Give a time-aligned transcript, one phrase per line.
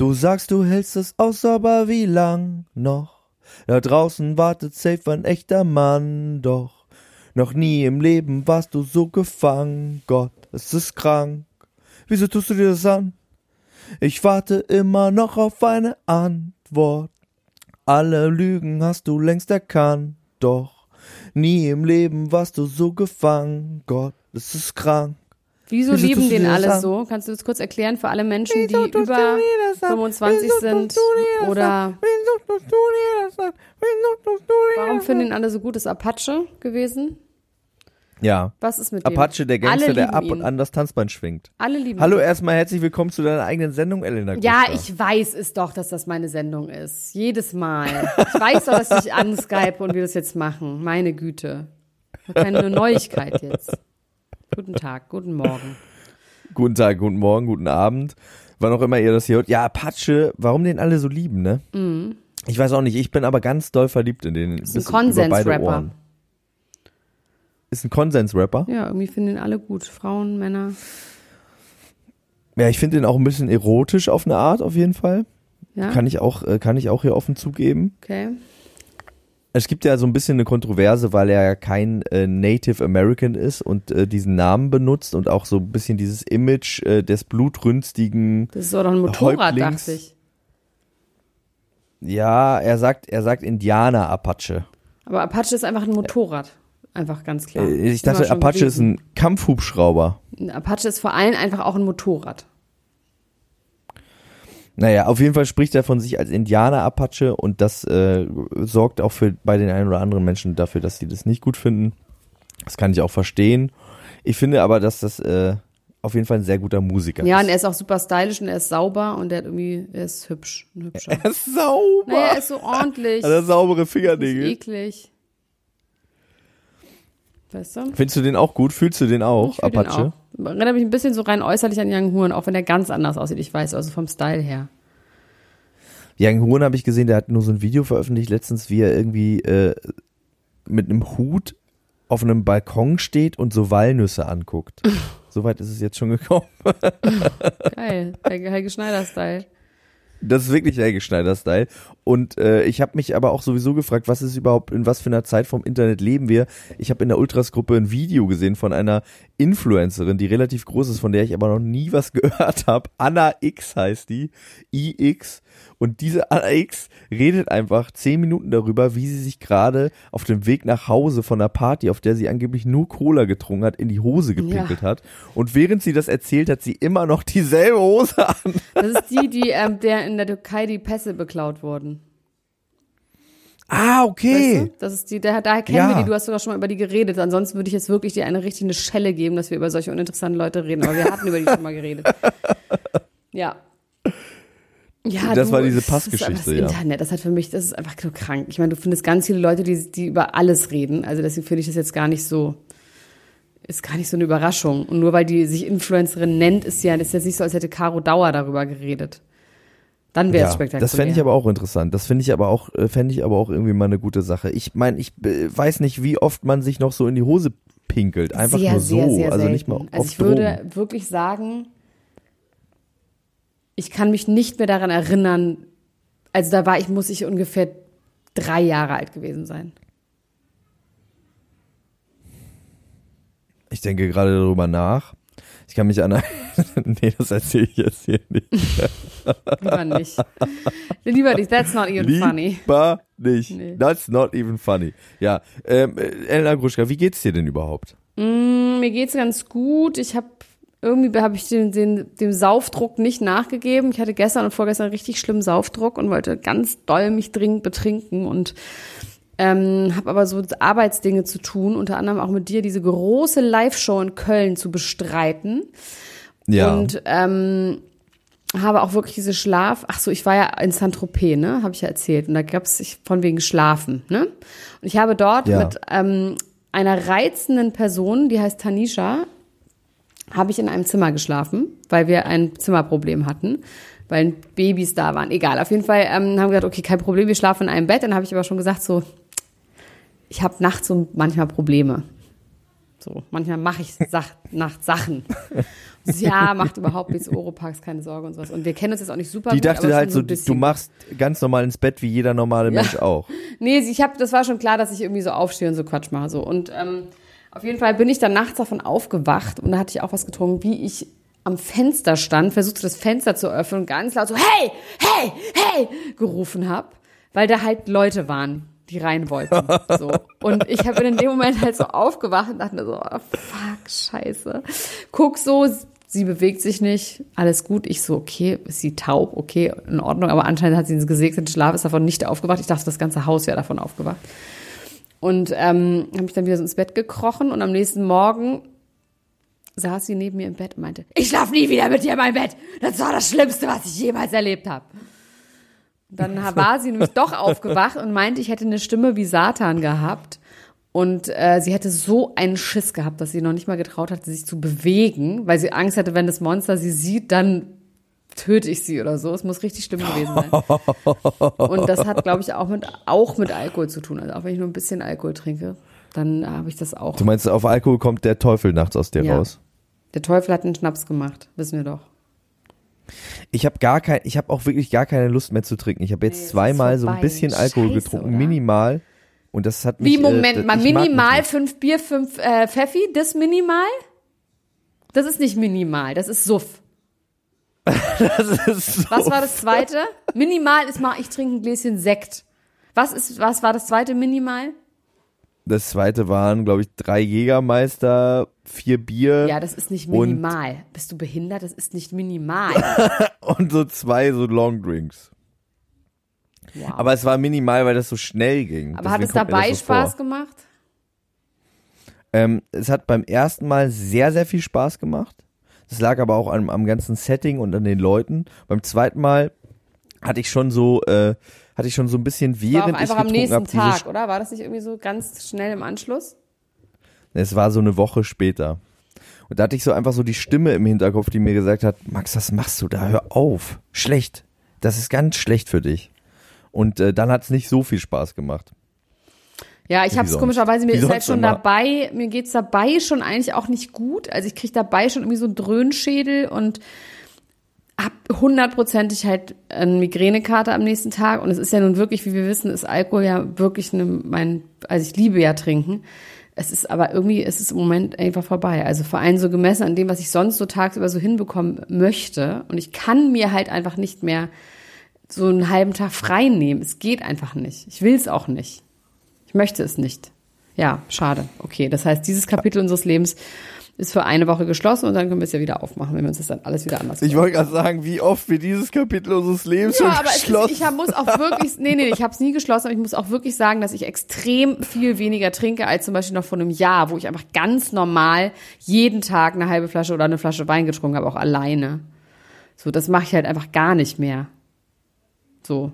[0.00, 3.28] Du sagst, du hältst es aus, aber wie lang noch?
[3.66, 6.86] Da draußen wartet safe ein echter Mann, doch
[7.34, 10.00] noch nie im Leben warst du so gefangen.
[10.06, 11.44] Gott, es ist krank.
[12.08, 13.12] Wieso tust du dir das an?
[14.00, 17.10] Ich warte immer noch auf eine Antwort.
[17.84, 20.88] Alle Lügen hast du längst erkannt, doch
[21.34, 23.82] nie im Leben warst du so gefangen.
[23.84, 25.18] Gott, es ist krank.
[25.70, 27.06] Wieso, Wieso lieben den alle so?
[27.08, 29.38] Kannst du das kurz erklären für alle Menschen, die über
[29.78, 30.96] 25 sind
[31.48, 31.96] oder
[34.76, 35.76] Warum finden ihn alle so gut?
[35.76, 37.18] Ist Apache gewesen?
[38.20, 38.52] Ja.
[38.60, 41.50] Was ist mit Apache, der Gangster, der ab und an das Tanzbein schwingt.
[41.56, 42.22] Alle lieben Hallo, ihn.
[42.22, 44.34] erstmal herzlich willkommen zu deiner eigenen Sendung, Elena.
[44.34, 44.52] Gustav.
[44.52, 47.14] Ja, ich weiß es doch, dass das meine Sendung ist.
[47.14, 48.10] Jedes Mal.
[48.18, 50.84] Ich weiß doch, dass ich anskype und wir das jetzt machen.
[50.84, 51.68] Meine Güte.
[52.34, 53.78] Keine Neuigkeit jetzt.
[54.54, 55.76] Guten Tag, guten Morgen.
[56.54, 58.16] Guten Tag, guten Morgen, guten Abend.
[58.58, 59.48] Wann auch immer ihr das hier hört.
[59.48, 61.60] Ja, Apache, warum den alle so lieben, ne?
[61.72, 62.16] Mhm.
[62.46, 64.58] Ich weiß auch nicht, ich bin aber ganz doll verliebt in den.
[64.58, 65.90] Ist ein Konsens-Rapper.
[67.70, 68.66] Ist ein Konsens-Rapper?
[68.68, 69.84] Ja, irgendwie finden den alle gut.
[69.84, 70.72] Frauen, Männer.
[72.56, 75.26] Ja, ich finde den auch ein bisschen erotisch auf eine Art, auf jeden Fall.
[75.76, 75.90] Ja.
[75.92, 77.96] Kann ich auch, äh, kann ich auch hier offen zugeben.
[78.02, 78.30] Okay.
[79.52, 83.34] Es gibt ja so ein bisschen eine Kontroverse, weil er ja kein äh, Native American
[83.34, 87.24] ist und äh, diesen Namen benutzt und auch so ein bisschen dieses Image äh, des
[87.24, 88.48] blutrünstigen.
[88.52, 89.86] Das ist doch ein Motorrad, Häuptlings.
[89.86, 90.16] dachte ich.
[92.00, 94.64] Ja, er sagt, er sagt Indianer Apache.
[95.04, 96.52] Aber Apache ist einfach ein Motorrad.
[96.94, 97.66] Einfach ganz klar.
[97.66, 98.66] Äh, ich dachte, Apache gewesen.
[98.66, 100.20] ist ein Kampfhubschrauber.
[100.52, 102.46] Apache ist vor allem einfach auch ein Motorrad.
[104.80, 108.26] Naja, auf jeden Fall spricht er von sich als Indianer-Apache und das äh,
[108.56, 111.58] sorgt auch für bei den einen oder anderen Menschen dafür, dass sie das nicht gut
[111.58, 111.92] finden.
[112.64, 113.72] Das kann ich auch verstehen.
[114.24, 115.56] Ich finde aber, dass das äh,
[116.00, 117.42] auf jeden Fall ein sehr guter Musiker ja, ist.
[117.44, 120.06] und er ist auch super stylisch und er ist sauber und er hat irgendwie, er
[120.06, 120.66] ist hübsch.
[120.74, 121.12] Ein hübscher.
[121.12, 122.04] Er ist sauber.
[122.06, 123.22] Naja, er ist so ordentlich.
[123.22, 124.44] Hat er saubere Fingernägel.
[124.44, 125.12] Ist eklig.
[127.52, 127.92] Weißt du?
[127.92, 128.72] Findest du den auch gut?
[128.72, 130.04] Fühlst du den auch, Apache?
[130.04, 132.62] Den auch erinnert mich ein bisschen so rein äußerlich an Young Huren, auch wenn der
[132.62, 134.68] ganz anders aussieht, ich weiß, also vom Style her.
[136.18, 138.94] Young Huren habe ich gesehen, der hat nur so ein Video veröffentlicht letztens, wie er
[138.94, 139.74] irgendwie äh,
[140.68, 141.56] mit einem Hut
[142.08, 144.82] auf einem Balkon steht und so Walnüsse anguckt.
[145.30, 146.46] Soweit ist es jetzt schon gekommen.
[147.76, 149.46] Geil, Helge Schneider-Style.
[150.20, 151.66] Das ist wirklich Helge Schneider-Style.
[152.04, 155.10] Und äh, ich habe mich aber auch sowieso gefragt, was ist überhaupt, in was für
[155.10, 156.46] einer Zeit vom Internet leben wir?
[156.78, 159.02] Ich habe in der Ultras-Gruppe ein Video gesehen von einer
[159.36, 162.90] Influencerin, die relativ groß ist, von der ich aber noch nie was gehört habe.
[162.98, 164.30] Anna X heißt die.
[164.72, 165.42] IX.
[165.78, 170.46] Und diese Anna X redet einfach zehn Minuten darüber, wie sie sich gerade auf dem
[170.46, 173.88] Weg nach Hause von einer Party, auf der sie angeblich nur Cola getrunken hat, in
[173.88, 174.88] die Hose gepinkelt ja.
[174.88, 175.02] hat.
[175.34, 178.54] Und während sie das erzählt, hat sie immer noch dieselbe Hose an.
[178.74, 182.00] Das ist die, die ähm, der in der Türkei die Pässe beklaut wurden.
[183.68, 184.62] Ah, okay.
[184.62, 184.72] Weißt du?
[184.80, 185.88] Das ist die, daher, daher kennen ja.
[185.90, 187.18] wir die, du hast sogar schon mal über die geredet.
[187.18, 190.36] Ansonsten würde ich jetzt wirklich dir eine richtige Schelle geben, dass wir über solche uninteressanten
[190.36, 190.82] Leute reden.
[190.82, 192.06] Aber wir hatten über die schon mal geredet.
[193.32, 193.56] Ja.
[195.06, 196.66] Ja, das du, war diese Passgeschichte, das, das ja.
[196.66, 198.46] Internet, das hat für mich, das ist einfach nur krank.
[198.50, 201.04] Ich meine, du findest ganz viele Leute, die, die über alles reden.
[201.04, 202.56] Also deswegen finde ich das jetzt gar nicht so,
[203.68, 204.84] ist gar nicht so eine Überraschung.
[204.84, 207.68] Und nur weil die sich Influencerin nennt, ist ja, ist jetzt nicht so, als hätte
[207.68, 209.22] Caro Dauer darüber geredet.
[210.12, 210.80] Dann wäre es ja, spektakulär.
[210.80, 211.94] Das fände ich aber auch interessant.
[211.94, 214.50] Das finde ich aber auch, äh, fände ich aber auch irgendwie mal eine gute Sache.
[214.50, 217.52] Ich meine, ich äh, weiß nicht, wie oft man sich noch so in die Hose
[217.86, 218.34] pinkelt.
[218.34, 218.96] Einfach sehr, nur so.
[218.96, 220.76] Sehr, sehr also nicht mal Also ich würde Drogen.
[220.76, 221.68] wirklich sagen,
[223.76, 225.58] ich kann mich nicht mehr daran erinnern,
[226.32, 227.68] also da war ich, muss ich ungefähr
[228.34, 229.72] drei Jahre alt gewesen sein.
[233.70, 235.14] Ich denke gerade darüber nach.
[235.68, 236.20] Ich kann mich an
[236.84, 238.48] Nee, das erzähle ich jetzt hier nicht.
[239.60, 240.16] Lieber nicht.
[241.04, 242.58] Lieber nicht, that's not even funny.
[242.60, 243.50] Lieber nicht.
[243.50, 243.76] Nee.
[243.78, 244.92] That's not even funny.
[245.18, 247.96] Ja, ähm, Elena Gruschka, wie geht's dir denn überhaupt?
[248.16, 249.98] Mm, mir geht's ganz gut.
[249.98, 250.28] Ich habe
[250.82, 253.90] irgendwie habe ich den, den, dem Saufdruck nicht nachgegeben.
[253.92, 258.26] Ich hatte gestern und vorgestern richtig schlimmen Saufdruck und wollte ganz doll mich dringend betrinken
[258.26, 258.54] und
[259.36, 264.00] ähm, habe aber so Arbeitsdinge zu tun, unter anderem auch mit dir diese große Live-Show
[264.00, 265.64] in Köln zu bestreiten.
[266.46, 266.74] Ja.
[266.74, 267.82] Und ähm,
[268.58, 269.84] habe auch wirklich diese Schlaf.
[269.88, 271.62] Ach so, ich war ja in Saint-Tropez, ne?
[271.62, 272.28] Habe ich ja erzählt.
[272.28, 274.24] Und da gab es von wegen Schlafen, ne?
[274.26, 274.32] Und
[274.82, 275.58] ich habe dort Ja.
[275.64, 276.34] mit ähm,
[276.72, 279.24] einer reizenden Person, die heißt Tanisha,
[280.32, 283.58] habe ich in einem Zimmer geschlafen, weil wir ein Zimmerproblem hatten,
[284.08, 285.30] weil Babys da waren.
[285.30, 287.86] Egal, auf jeden Fall ähm, haben wir gesagt, okay, kein Problem, wir schlafen in einem
[287.86, 288.02] Bett.
[288.02, 289.02] Dann habe ich aber schon gesagt, so,
[290.28, 292.02] ich habe nachts so manchmal Probleme.
[293.02, 295.24] So, manchmal mache ich Sach nachts Sachen.
[296.06, 298.50] Ja, macht überhaupt nichts, Oropax, keine Sorge und sowas.
[298.50, 299.66] Und wir kennen uns jetzt auch nicht super Die gut.
[299.66, 303.28] dachte halt so, du machst ganz normal ins Bett wie jeder normale Mensch auch.
[303.58, 306.10] Nee, ich hab, das war schon klar, dass ich irgendwie so aufstehe und so Quatsch
[306.10, 306.30] mache.
[306.30, 306.42] So.
[306.42, 307.08] Und ähm,
[307.50, 310.24] auf jeden Fall bin ich dann nachts davon aufgewacht und da hatte ich auch was
[310.24, 311.06] getrunken, wie ich
[311.44, 315.88] am Fenster stand, versuchte das Fenster zu öffnen und ganz laut so, hey, hey, hey,
[316.16, 316.88] gerufen habe,
[317.34, 319.62] weil da halt Leute waren, die rein wollten.
[319.98, 320.12] So.
[320.42, 323.88] Und ich habe in dem Moment halt so aufgewacht und dachte mir so, oh, fuck,
[323.88, 324.62] scheiße.
[325.12, 325.66] Guck so,
[326.06, 327.86] sie bewegt sich nicht, alles gut.
[327.86, 331.46] Ich so, okay, ist sie taub, okay, in Ordnung, aber anscheinend hat sie einen gesegneten
[331.46, 332.60] Schlaf, ist davon nicht aufgewacht.
[332.60, 334.18] Ich dachte, das ganze Haus wäre davon aufgewacht.
[335.20, 338.62] Und ähm, habe mich dann wieder so ins Bett gekrochen und am nächsten Morgen
[339.76, 342.18] saß sie neben mir im Bett und meinte, ich schlaf nie wieder mit dir in
[342.18, 342.56] meinem Bett.
[342.80, 344.84] Das war das Schlimmste, was ich jemals erlebt habe.
[346.10, 350.40] Dann war sie nämlich doch aufgewacht und meinte, ich hätte eine Stimme wie Satan gehabt.
[350.92, 354.28] Und äh, sie hätte so einen Schiss gehabt, dass sie noch nicht mal getraut hatte,
[354.28, 357.66] sich zu bewegen, weil sie Angst hatte, wenn das Monster sie sieht, dann
[358.34, 359.32] töte ich sie oder so.
[359.32, 360.50] Es muss richtig schlimm gewesen sein.
[361.58, 364.18] Und das hat, glaube ich, auch mit, auch mit Alkohol zu tun.
[364.18, 365.76] Also auch wenn ich nur ein bisschen Alkohol trinke,
[366.12, 367.14] dann habe ich das auch.
[367.16, 369.36] Du meinst, auf Alkohol kommt der Teufel nachts aus dir Ja.
[369.36, 369.60] raus?
[370.14, 372.00] Der Teufel hat einen Schnaps gemacht, wissen wir doch.
[373.50, 376.02] Ich habe gar kein, ich habe auch wirklich gar keine Lust mehr zu trinken.
[376.02, 378.36] Ich habe jetzt Nee, zweimal so ein bisschen Alkohol Scheiße, getrunken, oder?
[378.38, 379.00] minimal.
[379.52, 380.12] Und das hat mich.
[380.12, 383.86] Wie, Moment äh, mal, minimal fünf Bier, fünf äh, Pfeffi, das minimal?
[385.12, 386.80] Das ist nicht minimal, das ist Suff.
[388.18, 389.10] Das ist so.
[389.10, 389.96] Was war das zweite?
[390.34, 392.44] Minimal ist mal, ich trinke ein Gläschen Sekt.
[392.94, 394.72] Was ist, was war das zweite Minimal?
[395.64, 400.84] Das zweite waren, glaube ich, drei Jägermeister, vier Bier Ja, das ist nicht minimal.
[400.92, 401.62] Bist du behindert?
[401.62, 402.72] Das ist nicht minimal.
[403.40, 405.30] und so zwei so Longdrinks.
[406.74, 406.92] Wow.
[406.92, 408.96] Aber es war minimal, weil das so schnell ging.
[408.96, 410.18] Aber hat Deswegen es kommt mir dabei so Spaß vor.
[410.18, 410.56] gemacht?
[412.32, 415.36] Ähm, es hat beim ersten Mal sehr, sehr viel Spaß gemacht.
[415.88, 418.44] Das lag aber auch am, am ganzen Setting und an den Leuten.
[418.68, 419.50] Beim zweiten Mal
[420.22, 421.34] hatte ich schon so, äh,
[421.74, 423.98] hatte ich schon so ein bisschen War während auch ich einfach am getrunken nächsten hab,
[423.98, 424.28] Tag, oder?
[424.28, 426.36] War das nicht irgendwie so ganz schnell im Anschluss?
[427.34, 428.78] Es war so eine Woche später.
[429.48, 431.96] Und da hatte ich so einfach so die Stimme im Hinterkopf, die mir gesagt hat,
[432.10, 433.08] Max, was machst du da?
[433.08, 433.80] Hör auf.
[433.92, 434.44] Schlecht.
[434.80, 436.10] Das ist ganz schlecht für dich.
[436.72, 438.72] Und äh, dann hat es nicht so viel Spaß gemacht.
[439.88, 441.48] Ja, ich habe es komischerweise, mir ist halt schon immer.
[441.48, 444.32] dabei, mir geht's dabei schon eigentlich auch nicht gut.
[444.32, 446.78] Also ich krieg dabei schon irgendwie so einen Dröhnschädel und
[448.00, 451.42] hab hundertprozentig halt eine Migränekarte am nächsten Tag.
[451.42, 454.62] Und es ist ja nun wirklich, wie wir wissen, ist Alkohol ja wirklich eine, mein,
[454.88, 456.04] also ich liebe ja trinken.
[456.56, 458.84] Es ist aber irgendwie, es ist im Moment einfach vorbei.
[458.84, 462.64] Also vor allem so gemessen an dem, was ich sonst so tagsüber so hinbekommen möchte.
[462.68, 464.48] Und ich kann mir halt einfach nicht mehr
[465.28, 466.82] so einen halben Tag frei nehmen.
[466.82, 467.86] Es geht einfach nicht.
[467.88, 468.82] Ich will es auch nicht.
[469.46, 470.32] Ich möchte es nicht.
[470.76, 471.48] Ja, schade.
[471.58, 473.36] Okay, das heißt, dieses Kapitel unseres Lebens
[474.00, 476.28] ist für eine Woche geschlossen und dann können wir es ja wieder aufmachen, wenn wir
[476.28, 479.32] uns das dann alles wieder anders Ich wollte gerade sagen, wie oft wir dieses Kapitel
[479.34, 482.22] unseres Lebens ja, schon aber es ist, geschlossen ich muss auch wirklich, nee, nee, ich
[482.22, 485.52] habe es nie geschlossen, aber ich muss auch wirklich sagen, dass ich extrem viel weniger
[485.52, 489.54] trinke als zum Beispiel noch vor einem Jahr, wo ich einfach ganz normal jeden Tag
[489.54, 492.00] eine halbe Flasche oder eine Flasche Wein getrunken habe, auch alleine.
[492.76, 494.46] So, das mache ich halt einfach gar nicht mehr.
[495.66, 495.92] So,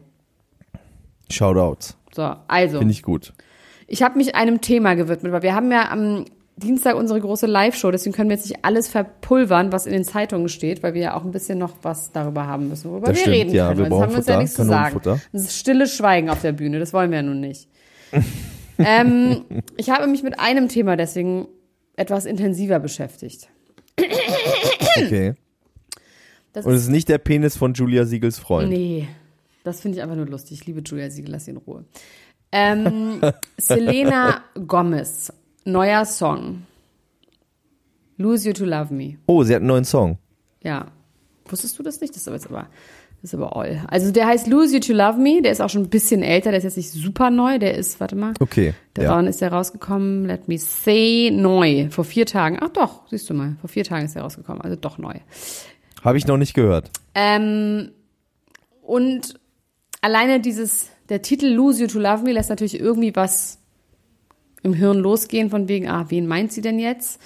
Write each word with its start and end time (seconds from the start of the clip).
Shoutouts. 1.31 1.97
so, 2.15 2.35
also. 2.47 2.79
Finde 2.79 2.93
ich 2.93 3.03
gut. 3.03 3.33
Ich 3.89 4.03
habe 4.03 4.17
mich 4.17 4.35
einem 4.35 4.61
Thema 4.61 4.95
gewidmet, 4.95 5.33
weil 5.33 5.43
wir 5.43 5.55
haben 5.55 5.71
ja 5.71 5.91
am 5.91 6.25
Dienstag 6.59 6.97
unsere 6.97 7.21
große 7.21 7.47
Live-Show, 7.47 7.91
deswegen 7.91 8.15
können 8.15 8.31
wir 8.31 8.37
jetzt 8.37 8.49
nicht 8.49 8.65
alles 8.65 8.89
verpulvern, 8.89 9.73
was 9.73 9.85
in 9.85 9.93
den 9.93 10.05
Zeitungen 10.05 10.49
steht, 10.49 10.83
weil 10.83 10.95
wir 10.95 11.03
ja 11.03 11.15
auch 11.15 11.23
ein 11.23 11.31
bisschen 11.31 11.59
noch 11.59 11.75
was 11.83 12.13
darüber 12.13 12.47
haben 12.47 12.69
müssen, 12.69 12.91
worüber 12.91 13.09
Das 13.09 13.17
wir 13.17 13.21
stimmt, 13.21 13.37
reden 13.37 13.55
ja, 13.55 13.69
können. 13.69 13.81
wir 13.81 13.89
brauchen 13.91 14.03
haben 14.05 14.13
wir 14.13 14.19
uns 14.19 14.27
ja 14.27 14.39
nichts 14.39 14.55
zu 14.55 14.65
sagen. 14.65 15.01
Das 15.05 15.21
ist 15.33 15.59
stilles 15.59 15.95
Schweigen 15.95 16.31
auf 16.31 16.41
der 16.41 16.53
Bühne, 16.53 16.79
das 16.79 16.95
wollen 16.95 17.11
wir 17.11 17.19
ja 17.19 17.23
nun 17.23 17.41
nicht. 17.41 17.69
ähm, 18.79 19.45
ich 19.77 19.91
habe 19.91 20.07
mich 20.07 20.23
mit 20.23 20.41
einem 20.41 20.69
Thema 20.69 20.97
deswegen 20.97 21.47
etwas 21.97 22.25
intensiver 22.25 22.79
beschäftigt. 22.79 23.49
Okay. 24.97 25.35
Das 26.55 26.65
Und 26.65 26.73
es 26.73 26.85
ist 26.85 26.89
nicht 26.89 27.11
der 27.11 27.19
Penis 27.19 27.55
von 27.55 27.75
Julia 27.75 28.07
Siegels 28.07 28.39
Freund. 28.39 28.71
Nee, 28.71 29.09
das 29.63 29.81
finde 29.83 29.99
ich 29.99 30.03
einfach 30.03 30.17
nur 30.17 30.27
lustig. 30.27 30.61
Ich 30.61 30.67
liebe 30.67 30.81
Julia 30.81 31.11
Siegel, 31.11 31.33
lass 31.33 31.45
sie 31.45 31.51
in 31.51 31.59
Ruhe. 31.59 31.85
Ähm, 32.51 33.21
Selena 33.59 34.43
Gomez, 34.67 35.33
neuer 35.67 36.05
Song. 36.05 36.63
Lose 38.17 38.49
You 38.49 38.55
to 38.55 38.65
Love 38.65 38.93
Me. 38.95 39.19
Oh, 39.27 39.43
sie 39.43 39.55
hat 39.55 39.61
einen 39.61 39.69
neuen 39.69 39.85
Song. 39.85 40.19
Ja. 40.63 40.87
Wusstest 41.47 41.79
du 41.79 41.83
das 41.83 42.01
nicht? 42.01 42.15
Das 42.15 42.23
ist 42.23 42.29
aber 42.29 42.37
jetzt 42.37 42.47
aber, 42.47 42.67
das 43.23 43.33
ist 43.33 43.35
aber 43.35 43.57
all. 43.57 43.85
Also 43.89 44.11
der 44.11 44.27
heißt 44.27 44.47
Lose 44.47 44.75
You 44.75 44.81
to 44.81 44.93
Love 44.93 45.19
Me, 45.19 45.43
der 45.43 45.53
ist 45.53 45.61
auch 45.61 45.71
schon 45.71 45.83
ein 45.83 45.91
bisschen 45.91 46.23
älter, 46.23 46.51
der 46.51 46.59
ist 46.59 46.65
jetzt 46.65 46.77
nicht 46.77 46.91
super 46.91 47.31
neu, 47.31 47.59
der 47.59 47.75
ist, 47.75 48.01
warte 48.01 48.17
mal. 48.17 48.35
Okay. 48.41 48.75
Der 48.97 49.05
ja. 49.05 49.11
wann 49.11 49.27
ist 49.27 49.41
der 49.41 49.53
rausgekommen? 49.53 50.25
Let 50.25 50.49
me 50.49 50.59
say 50.59 51.31
neu. 51.31 51.89
Vor 51.91 52.05
vier 52.05 52.27
Tagen. 52.27 52.59
Ach 52.61 52.71
doch, 52.71 53.03
siehst 53.09 53.29
du 53.31 53.35
mal. 53.35 53.57
Vor 53.61 53.69
vier 53.69 53.85
Tagen 53.85 54.07
ist 54.07 54.15
der 54.15 54.23
rausgekommen. 54.23 54.63
Also 54.63 54.77
doch 54.77 54.99
neu. 54.99 55.15
Habe 56.03 56.19
ich 56.19 56.27
noch 56.27 56.37
nicht 56.37 56.55
gehört. 56.55 56.91
Ähm, 57.15 57.91
und 58.83 59.39
alleine 60.01 60.41
dieses, 60.41 60.91
der 61.09 61.23
Titel 61.23 61.47
Lose 61.47 61.83
You 61.83 61.89
to 61.89 61.99
Love 61.99 62.23
Me 62.23 62.33
lässt 62.33 62.51
natürlich 62.51 62.81
irgendwie 62.81 63.15
was 63.15 63.59
im 64.67 64.75
Hirn 64.75 64.99
losgehen 64.99 65.49
von 65.49 65.69
wegen, 65.69 65.89
ah, 65.89 66.07
wen 66.09 66.27
meint 66.27 66.53
sie 66.53 66.61
denn 66.61 66.79
jetzt? 66.79 67.21